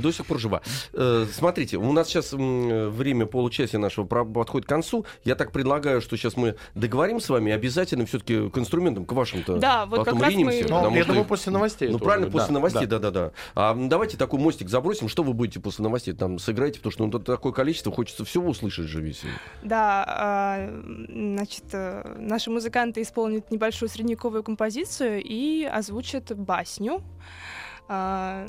До 0.00 0.12
сих 0.12 0.26
пор 0.26 0.38
жива. 0.38 0.62
Э, 0.92 1.26
Смотрите, 1.32 1.76
у 1.76 1.92
нас 1.92 2.08
сейчас 2.08 2.32
время 2.32 3.26
получасия 3.26 3.78
нашего 3.78 4.04
подходит 4.04 4.66
к 4.66 4.68
концу. 4.68 5.06
Я 5.24 5.34
так 5.34 5.52
предлагаю, 5.52 6.00
что 6.00 6.16
сейчас 6.16 6.36
мы 6.36 6.56
договорим 6.74 7.20
с 7.20 7.28
вами 7.28 7.52
обязательно 7.52 8.06
все-таки 8.06 8.48
к 8.50 8.58
инструментам, 8.58 9.04
к 9.04 9.12
вашим-то. 9.12 9.56
Да, 9.56 9.86
вот 9.86 10.04
как 10.04 10.20
раз 10.20 10.30
ринемся, 10.30 10.51
мы- 10.56 10.62
Ну, 10.62 10.68
потому 10.76 10.96
я 10.96 11.02
что- 11.02 11.12
думаю, 11.12 11.28
после 11.28 11.52
новостей. 11.52 11.88
Ну, 11.88 11.98
правильно, 11.98 12.30
после 12.30 12.48
да, 12.48 12.52
новостей, 12.54 12.86
да. 12.86 12.98
да-да-да. 12.98 13.32
А 13.54 13.74
давайте 13.74 14.16
такой 14.16 14.38
мостик 14.38 14.68
забросим. 14.68 15.08
Что 15.08 15.22
вы 15.22 15.32
будете 15.32 15.60
после 15.60 15.82
новостей? 15.82 16.14
Там 16.14 16.38
сыграете, 16.38 16.78
потому 16.78 16.92
что 16.92 17.06
ну, 17.06 17.18
такое 17.18 17.52
количество, 17.52 17.92
хочется 17.92 18.24
всего 18.24 18.48
услышать 18.48 18.86
же 18.86 19.00
весь. 19.00 19.22
Да, 19.62 20.04
а, 20.06 20.70
значит, 21.08 21.64
э, 21.72 22.16
наши 22.18 22.50
музыканты 22.50 23.02
исполнят 23.02 23.50
небольшую 23.50 23.88
средневековую 23.88 24.42
композицию 24.42 25.22
и 25.24 25.64
озвучат 25.64 26.36
басню. 26.36 27.02
А, 27.88 28.46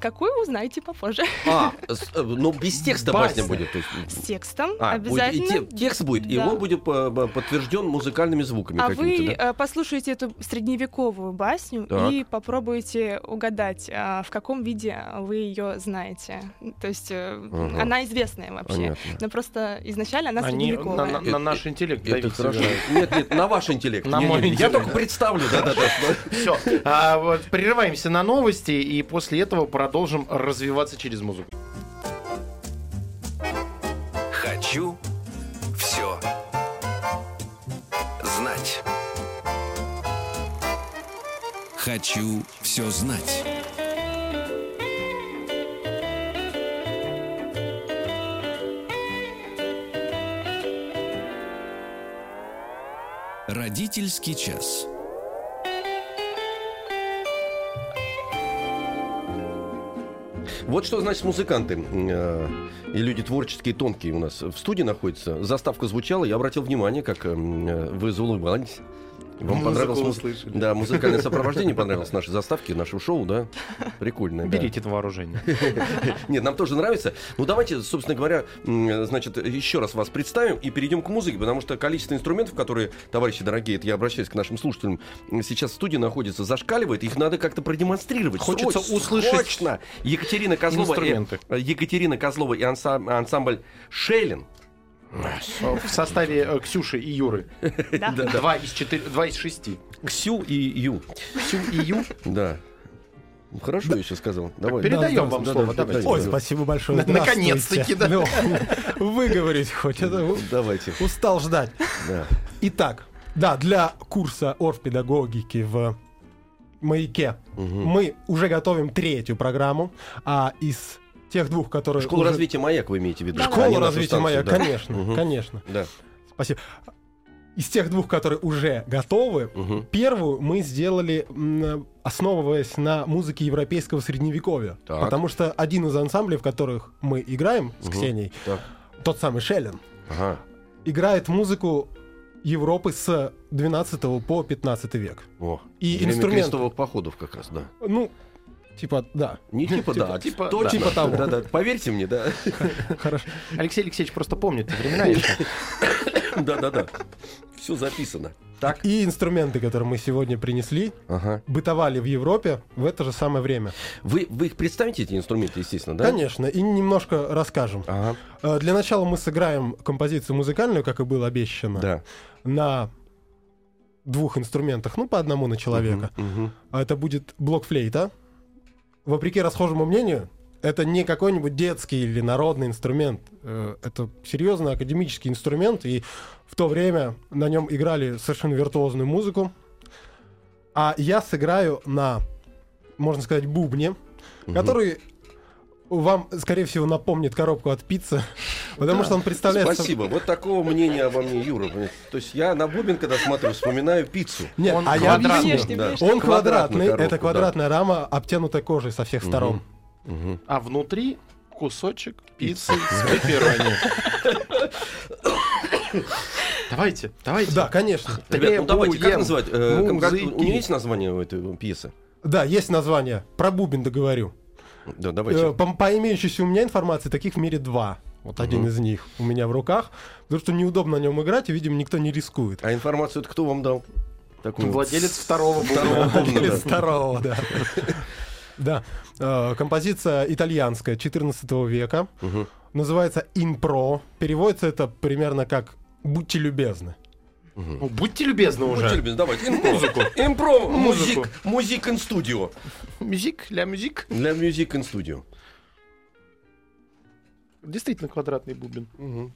какую 0.00 0.32
узнаете 0.42 0.80
попозже. 0.82 1.22
А, 1.46 1.72
с- 1.88 2.10
э, 2.14 2.22
но 2.22 2.50
без 2.52 2.80
текста 2.80 3.12
Басня. 3.12 3.42
басня 3.44 3.44
будет. 3.56 3.72
то 3.72 3.78
есть, 3.78 3.88
С 4.08 4.26
текстом 4.26 4.70
а, 4.80 4.98
будет 4.98 5.06
и 5.06 5.20
обязательно. 5.20 5.66
те- 5.66 5.76
текст 5.76 6.02
будет, 6.02 6.26
и 6.26 6.36
Да. 6.36 6.48
он 6.48 6.58
будет 6.58 6.82
по- 6.82 7.10
подтвержден 7.10 7.86
музыкальными 7.86 8.42
звуками 8.42 8.80
А 8.82 8.88
вы 8.88 9.34
да? 9.36 9.50
э, 9.50 9.52
послушаете 9.54 10.12
эту 10.12 10.32
средневековую 10.40 11.32
басню 11.32 11.86
Так. 11.86 12.10
и 12.12 12.24
попробуйте 12.24 13.20
угадать, 13.24 13.90
а, 13.92 14.22
в 14.22 14.30
каком 14.30 14.64
виде 14.64 14.96
вы 15.18 15.36
ее 15.36 15.78
знаете. 15.78 16.40
То 16.80 16.88
есть 16.88 17.08
э, 17.10 17.38
Ага. 17.52 17.82
она 17.82 18.04
известная 18.04 18.52
вообще. 18.52 18.74
Понятно. 18.76 18.98
Но 19.20 19.28
просто 19.28 19.80
изначально 19.84 20.30
она 20.30 20.40
Они 20.40 20.56
на, 20.56 20.60
средневековая. 20.60 21.06
на- 21.12 21.20
на 21.20 21.38
наш 21.38 21.66
интеллект 21.66 22.06
Это 22.08 22.30
хорошо. 22.30 22.60
Нет, 22.90 23.10
нет, 23.14 23.30
на 23.34 23.46
ваш 23.46 23.70
интеллект. 23.70 24.06
На 24.06 24.20
мой 24.20 24.40
Я 24.50 24.70
только 24.70 24.88
представлю, 24.90 25.44
да-да-да. 25.52 25.82
Все. 26.30 26.56
А, 26.84 27.18
вот, 27.18 27.42
прерываемся 27.50 28.10
на 28.10 28.22
новости 28.46 28.70
и 28.70 29.02
после 29.02 29.40
этого 29.40 29.66
продолжим 29.66 30.24
развиваться 30.30 30.96
через 30.96 31.20
музыку. 31.20 31.50
Хочу 34.30 34.96
все 35.76 36.20
знать. 38.22 38.84
Хочу 41.76 42.44
все 42.62 42.88
знать. 42.90 43.44
Родительский 53.48 54.36
час. 54.36 54.86
Вот 60.66 60.84
что 60.84 61.00
значит 61.00 61.22
музыканты 61.22 61.78
э, 61.92 62.48
и 62.92 62.98
люди 62.98 63.22
творческие, 63.22 63.72
тонкие 63.72 64.12
у 64.12 64.18
нас 64.18 64.42
в 64.42 64.56
студии 64.56 64.82
находятся. 64.82 65.44
Заставка 65.44 65.86
звучала, 65.86 66.24
я 66.24 66.34
обратил 66.34 66.62
внимание, 66.62 67.04
как 67.04 67.24
э, 67.24 67.34
вы 67.34 68.10
заулыбались. 68.10 68.80
Вам 69.40 69.58
Музыку 69.58 69.64
понравилось 69.64 70.16
услышали. 70.16 70.52
Да, 70.54 70.74
музыкальное 70.74 71.20
сопровождение 71.20 71.74
понравилось 71.74 72.12
нашей 72.12 72.30
заставке, 72.30 72.74
нашему 72.74 73.00
шоу, 73.00 73.26
да? 73.26 73.46
Прикольно, 73.98 74.44
да. 74.44 74.48
Берите 74.48 74.80
это 74.80 74.88
вооружение. 74.88 75.42
Нет, 76.28 76.42
нам 76.42 76.56
тоже 76.56 76.74
нравится. 76.74 77.12
Ну, 77.36 77.44
давайте, 77.44 77.82
собственно 77.82 78.16
говоря, 78.16 78.44
значит, 78.64 79.36
еще 79.44 79.78
раз 79.78 79.94
вас 79.94 80.08
представим 80.08 80.56
и 80.56 80.70
перейдем 80.70 81.02
к 81.02 81.08
музыке, 81.10 81.38
потому 81.38 81.60
что 81.60 81.76
количество 81.76 82.14
инструментов, 82.14 82.54
которые, 82.54 82.92
товарищи 83.10 83.44
дорогие, 83.44 83.76
это 83.76 83.86
я 83.86 83.94
обращаюсь 83.94 84.28
к 84.28 84.34
нашим 84.34 84.56
слушателям, 84.56 85.00
сейчас 85.42 85.72
в 85.72 85.74
студии 85.74 85.98
находится, 85.98 86.44
зашкаливает, 86.44 87.04
их 87.04 87.16
надо 87.16 87.36
как-то 87.36 87.60
продемонстрировать. 87.60 88.40
Хочется 88.40 88.78
Срочно, 88.80 88.96
услышать 88.96 89.30
срочно. 89.30 89.80
Екатерина 90.02 90.56
Козлова, 90.56 90.94
Екатерина 91.54 92.16
Козлова 92.16 92.54
и 92.54 92.62
ансам- 92.62 93.10
ансамбль 93.10 93.60
Шейлин. 93.90 94.46
В 95.16 95.88
составе 95.88 96.44
э, 96.48 96.58
Ксюши 96.60 96.98
и 96.98 97.10
Юры. 97.10 97.46
Да. 97.92 98.10
Два 98.10 98.56
из 98.56 98.70
четыре, 98.72 99.02
два 99.04 99.26
из 99.26 99.36
шести. 99.36 99.78
Ксю 100.04 100.42
и 100.42 100.54
Ю. 100.54 101.02
Ксю 101.36 101.58
и 101.72 101.76
Ю. 101.76 102.04
Да. 102.24 102.58
Хорошо 103.62 103.94
я 103.94 104.00
еще 104.00 104.16
сказал. 104.16 104.52
Давай. 104.58 104.82
Передаем 104.82 105.14
да, 105.30 105.36
вам 105.36 105.44
да, 105.44 105.52
слово. 105.52 105.66
да, 105.68 105.84
Давайте. 105.84 106.02
да, 106.02 106.08
Ой, 106.10 106.20
да. 106.20 106.28
спасибо 106.28 106.64
большое. 106.64 106.98
На- 107.04 107.12
наконец-таки, 107.20 107.94
Здравствуйте. 107.94 108.68
Ну, 108.98 109.10
выговорить 109.12 109.70
хоть. 109.72 110.02
Это 110.02 110.36
Давайте. 110.50 110.92
устал 111.00 111.40
ждать. 111.40 111.70
Да. 112.08 112.26
Итак, 112.60 113.06
да, 113.34 113.56
для 113.56 113.92
курса 114.08 114.56
оргпедагогики 114.58 115.58
в 115.62 115.96
«Маяке» 116.80 117.36
Мгм. 117.56 117.84
мы 117.84 118.14
уже 118.26 118.48
готовим 118.48 118.90
третью 118.90 119.36
программу, 119.36 119.92
а 120.24 120.52
из 120.60 120.98
тех 121.30 121.48
двух, 121.50 121.70
которые... 121.70 122.02
Школа 122.02 122.20
уже- 122.20 122.30
развития 122.30 122.58
«Маяк» 122.58 122.88
вы 122.90 122.98
имеете 122.98 123.24
в 123.24 123.26
виду? 123.26 123.38
Да, 123.38 123.48
нашу 123.48 123.80
развития 123.80 124.18
«Маяк», 124.18 124.44
да. 124.44 124.56
конечно, 124.58 124.96
Мгм. 124.96 125.14
конечно. 125.14 125.62
Да. 125.68 125.86
Спасибо. 126.30 126.60
Из 127.56 127.68
тех 127.68 127.88
двух, 127.88 128.06
которые 128.08 128.38
уже 128.40 128.84
готовы, 128.86 129.50
Мгм. 129.54 129.86
первую 129.90 130.40
мы 130.42 130.60
сделали, 130.60 131.26
основываясь 132.02 132.76
на 132.76 133.06
музыке 133.06 133.44
европейского 133.46 134.00
средневековья. 134.00 134.78
Так. 134.86 135.00
Потому 135.00 135.28
что 135.28 135.52
один 135.52 135.86
из 135.86 135.96
ансамблей, 135.96 136.38
в 136.38 136.42
которых 136.42 136.92
мы 137.00 137.24
играем 137.26 137.72
с 137.80 137.86
Мгм. 137.86 137.92
Ксенией, 137.92 138.32
Так. 138.44 138.60
тот 139.04 139.18
самый 139.18 139.40
Шеллен, 139.40 139.80
Ага. 140.10 140.38
играет 140.84 141.28
музыку 141.28 141.88
Европы 142.44 142.92
с 142.92 143.32
12 143.50 144.20
по 144.20 144.44
15 144.44 144.98
век. 144.98 145.24
О, 145.40 145.60
И 145.80 145.96
время 145.96 146.12
инструменты. 146.12 146.42
крестовых 146.42 146.74
походов 146.74 147.16
как 147.16 147.34
раз, 147.34 147.48
да. 147.50 147.62
Ну, 147.80 148.08
типа, 148.76 149.04
да. 149.14 149.38
Не 149.52 149.66
типа, 149.66 149.94
да, 149.94 150.14
а 150.14 150.18
типа, 150.18 150.48
точно. 150.48 150.64
да. 150.64 150.70
Типа 150.78 150.90
того. 150.94 151.16
Да, 151.16 151.26
да, 151.26 151.40
поверьте 151.50 151.90
мне, 151.90 152.06
да. 152.06 152.26
Хорошо. 152.98 153.24
Алексей 153.56 153.82
Алексеевич 153.82 154.12
просто 154.12 154.36
помнит 154.36 154.70
времена 154.78 155.04
еще. 155.06 155.36
Да, 156.36 156.56
да, 156.56 156.70
да. 156.70 156.86
Все 157.56 157.74
записано. 157.76 158.32
Так. 158.60 158.84
И 158.84 159.04
инструменты, 159.04 159.58
которые 159.60 159.88
мы 159.88 159.98
сегодня 159.98 160.38
принесли, 160.38 160.92
Ага. 161.08 161.42
бытовали 161.46 161.98
в 161.98 162.04
Европе 162.04 162.60
в 162.74 162.86
это 162.86 163.04
же 163.04 163.12
самое 163.12 163.42
время. 163.42 163.72
Вы, 164.02 164.26
вы 164.30 164.46
их 164.46 164.56
представите, 164.56 165.02
эти 165.02 165.14
инструменты, 165.14 165.60
естественно, 165.60 165.96
да? 165.96 166.04
Конечно, 166.04 166.46
и 166.46 166.62
немножко 166.62 167.26
расскажем. 167.30 167.84
Ага. 167.86 168.16
Э, 168.42 168.58
Для 168.58 168.72
начала 168.72 169.04
мы 169.04 169.16
сыграем 169.18 169.74
композицию 169.82 170.36
музыкальную, 170.36 170.84
как 170.84 171.00
и 171.00 171.04
было 171.04 171.26
обещано, 171.26 171.80
Да. 171.80 172.02
на 172.44 172.90
двух 174.04 174.38
инструментах, 174.38 174.96
ну, 174.96 175.08
по 175.08 175.18
одному 175.18 175.46
на 175.48 175.56
человека. 175.56 176.10
Мгм. 176.16 176.52
А 176.70 176.80
Это 176.82 176.96
будет 176.96 177.34
блок-флейта. 177.38 178.10
Вопреки 179.06 179.40
расхожему 179.40 179.86
мнению, 179.86 180.28
это 180.62 180.84
не 180.84 181.04
какой-нибудь 181.04 181.54
детский 181.54 182.02
или 182.02 182.20
народный 182.20 182.66
инструмент. 182.66 183.20
Э, 183.42 183.76
Это 183.82 184.10
серьезный 184.24 184.72
академический 184.72 185.30
инструмент, 185.30 185.86
и 185.86 186.02
в 186.46 186.56
то 186.56 186.66
время 186.68 187.14
на 187.30 187.48
нем 187.48 187.68
играли 187.70 188.16
совершенно 188.18 188.54
виртуозную 188.54 189.06
музыку. 189.06 189.52
А 190.74 190.94
я 190.98 191.22
сыграю 191.22 191.80
на, 191.86 192.20
можно 192.98 193.22
сказать, 193.22 193.46
бубне, 193.46 193.94
Мгм. 194.46 194.54
который 194.54 194.98
вам, 195.88 196.28
скорее 196.38 196.64
всего, 196.64 196.86
напомнит 196.86 197.34
коробку 197.34 197.70
от 197.70 197.82
пиццы, 197.84 198.22
потому 198.76 199.04
что 199.04 199.14
он 199.14 199.22
представляет... 199.22 199.72
Спасибо. 199.72 200.04
Вот 200.04 200.24
такого 200.24 200.62
мнения 200.62 201.04
обо 201.04 201.22
мне, 201.22 201.40
Юра. 201.40 201.68
То 202.10 202.16
есть 202.16 202.34
я 202.34 202.54
на 202.54 202.68
бубен, 202.68 202.96
когда 202.96 203.16
смотрю, 203.16 203.52
вспоминаю 203.52 204.06
пиццу. 204.06 204.44
Нет, 204.56 204.74
Он 204.74 204.88
а 204.88 204.96
я 204.96 205.14
квадратный. 205.14 205.38
объясню. 205.52 205.76
Внешне, 205.76 205.76
Да. 205.76 205.94
Он 206.00 206.20
квадратный, 206.20 206.86
коробку, 206.86 207.02
это 207.02 207.10
да. 207.10 207.18
квадратная 207.18 207.68
рама, 207.68 208.06
обтянутая 208.06 208.62
кожей 208.62 208.92
со 208.92 209.04
всех 209.04 209.22
сторон. 209.22 209.60
Мгм. 210.04 210.40
А 210.46 210.60
внутри 210.60 211.18
кусочек 211.50 212.22
пиццы 212.36 212.72
с 212.72 213.10
пепперони. 213.10 213.72
Давайте, 216.70 217.12
давайте. 217.24 217.52
Да, 217.52 217.68
конечно. 217.68 218.20
Ребят, 218.28 218.60
ну 218.60 218.66
давайте, 218.66 218.98
как 218.98 219.18
называть? 219.18 219.46
Э, 219.50 219.80
у 219.80 220.42
нее 220.42 220.56
есть 220.56 220.68
название 220.68 221.12
у 221.12 221.20
этой 221.20 221.40
пьесы? 221.56 221.92
Да, 222.24 222.42
есть 222.44 222.68
название. 222.70 223.24
Про 223.36 223.50
бубен 223.52 223.82
договорю. 223.84 224.34
Да, 224.98 225.10
Э, 225.10 225.12
давайте. 225.12 225.52
По, 225.52 225.72
по 225.74 225.96
имеющейся 225.96 226.42
у 226.42 226.46
меня 226.46 226.62
информации, 226.62 227.08
таких 227.08 227.34
в 227.34 227.38
мире 227.38 227.58
два. 227.58 227.98
Вот 228.24 228.40
один 228.40 228.60
Мгм. 228.60 228.68
из 228.68 228.78
них 228.80 229.06
у 229.18 229.22
меня 229.24 229.46
в 229.46 229.52
руках. 229.52 229.90
Потому 230.24 230.40
что 230.40 230.52
неудобно 230.52 230.96
на 230.98 231.02
нем 231.02 231.20
играть, 231.22 231.48
и, 231.48 231.52
видимо, 231.52 231.76
никто 231.76 231.98
не 231.98 232.10
рискует. 232.12 232.64
А 232.64 232.72
информацию 232.74 233.22
это 233.22 233.30
кто 233.30 233.44
вам 233.44 233.62
дал? 233.62 233.84
Такую 234.42 234.70
Владелец 234.70 235.12
второго 235.18 235.62
Второго 235.64 236.10
да. 236.14 236.56
второго, 236.56 237.20
да. 237.20 237.36
Да. 238.58 238.84
Э, 239.18 239.54
Композиция 239.56 240.24
итальянская 240.32 240.96
14 240.96 241.50
века. 241.66 242.08
Называется 242.72 243.26
«In 243.34 243.58
Pro». 243.58 244.00
Переводится 244.18 244.66
это 244.66 244.86
примерно 244.88 245.46
как 245.46 245.74
«Будьте 246.02 246.38
любезны». 246.38 246.94
Ну, 247.56 247.88
будьте 247.88 248.24
любезны 248.26 248.66
Будьте 248.66 248.84
уже. 248.84 248.96
любезны, 248.96 249.16
давайте. 249.16 249.50
Музыку. 249.50 250.00
Импров. 250.16 250.70
Музыку. 250.70 251.20
Музик. 251.20 251.44
Музик 251.44 251.88
in 251.88 251.98
студио. 251.98 252.50
Мюзик, 253.00 253.50
ля 253.50 253.64
мюзик. 253.64 254.06
Для 254.10 254.32
Music 254.32 254.68
in 254.72 254.82
студио. 254.84 255.24
Действительно 257.62 258.08
квадратный 258.08 258.54
бубен. 258.54 258.88
Давайте, 258.98 259.32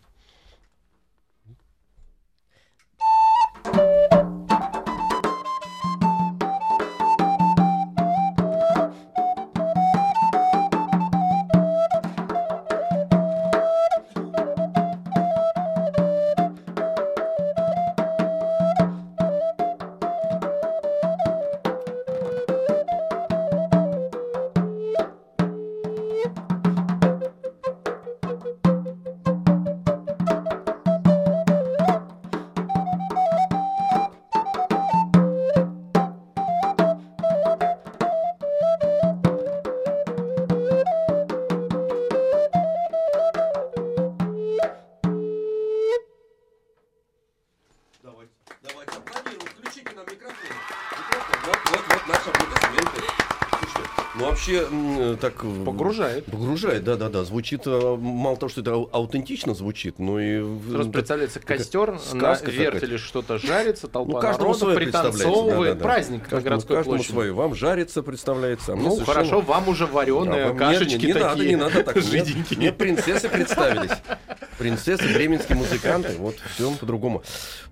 так... 55.21 55.35
э, 55.45 55.65
Погружает. 55.65 56.25
Погружает, 56.27 56.85
да-да-да. 56.85 57.25
Звучит, 57.25 57.63
э, 57.67 57.97
мало 57.99 58.37
того, 58.37 58.49
что 58.51 58.61
это 58.63 58.73
ау- 58.73 58.89
аутентично 58.93 59.55
звучит, 59.55 59.99
но 59.99 60.19
и... 60.21 60.41
Сразу 60.71 60.85
да, 60.85 60.91
представляется 60.93 61.41
костер, 61.41 61.93
на 61.93 61.99
сказка 61.99 62.51
вертеле 62.51 62.99
что-то 62.99 63.39
жарится, 63.39 63.87
толпа 63.89 64.13
Ну, 64.15 64.21
каждому 64.21 64.53
народу 64.55 64.75
пританцовывает. 64.75 65.79
да-да-да. 65.79 65.83
Праздник 65.85 66.23
на 66.23 66.29
Каждому- 66.29 66.45
городской 66.45 66.77
каждому 66.77 66.97
площади. 66.97 67.13
свое. 67.13 67.33
Вам 67.33 67.55
жарится, 67.55 68.03
представляется. 68.03 68.73
а 68.73 68.77
Ну, 68.77 68.91
совершенно- 68.93 69.07
хорошо, 69.15 69.41
вам 69.41 69.69
уже 69.69 69.87
вареные 69.87 70.47
вам- 70.49 70.57
кашечки 70.57 70.95
не, 70.97 71.07
не, 71.07 71.13
такие. 71.13 71.25
надо, 71.29 71.45
не 71.47 71.57
надо 71.57 71.83
так. 71.85 71.97
Жиденькие. 72.01 72.59
мне 72.59 72.73
принцессы 72.73 73.29
представились. 73.29 73.91
Принцессы, 74.61 75.15
бременские 75.15 75.57
музыканты. 75.57 76.17
Вот 76.19 76.37
все 76.55 76.71
по-другому. 76.75 77.23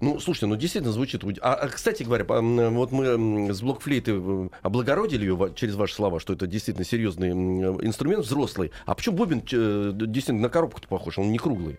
Ну, 0.01 0.18
слушайте, 0.20 0.46
ну 0.46 0.57
действительно 0.57 0.90
звучит. 0.90 1.22
А, 1.42 1.53
а, 1.53 1.68
кстати 1.68 2.03
говоря, 2.03 2.24
вот 2.24 2.92
мы 2.92 3.53
с 3.53 3.61
блокфлейты 3.61 4.12
э, 4.14 4.48
облагородили 4.62 5.27
ее 5.27 5.53
через 5.55 5.74
ваши 5.74 5.94
слова, 5.94 6.18
что 6.18 6.33
это 6.33 6.46
действительно 6.46 6.87
серьезный 6.87 7.31
инструмент 7.31 8.24
взрослый. 8.24 8.72
А 8.87 8.94
почему 8.94 9.16
бубен 9.16 9.42
э, 9.53 9.90
действительно 9.92 10.40
на 10.40 10.48
коробку-то 10.48 10.88
похож? 10.88 11.18
Он 11.18 11.31
не 11.31 11.37
круглый. 11.37 11.79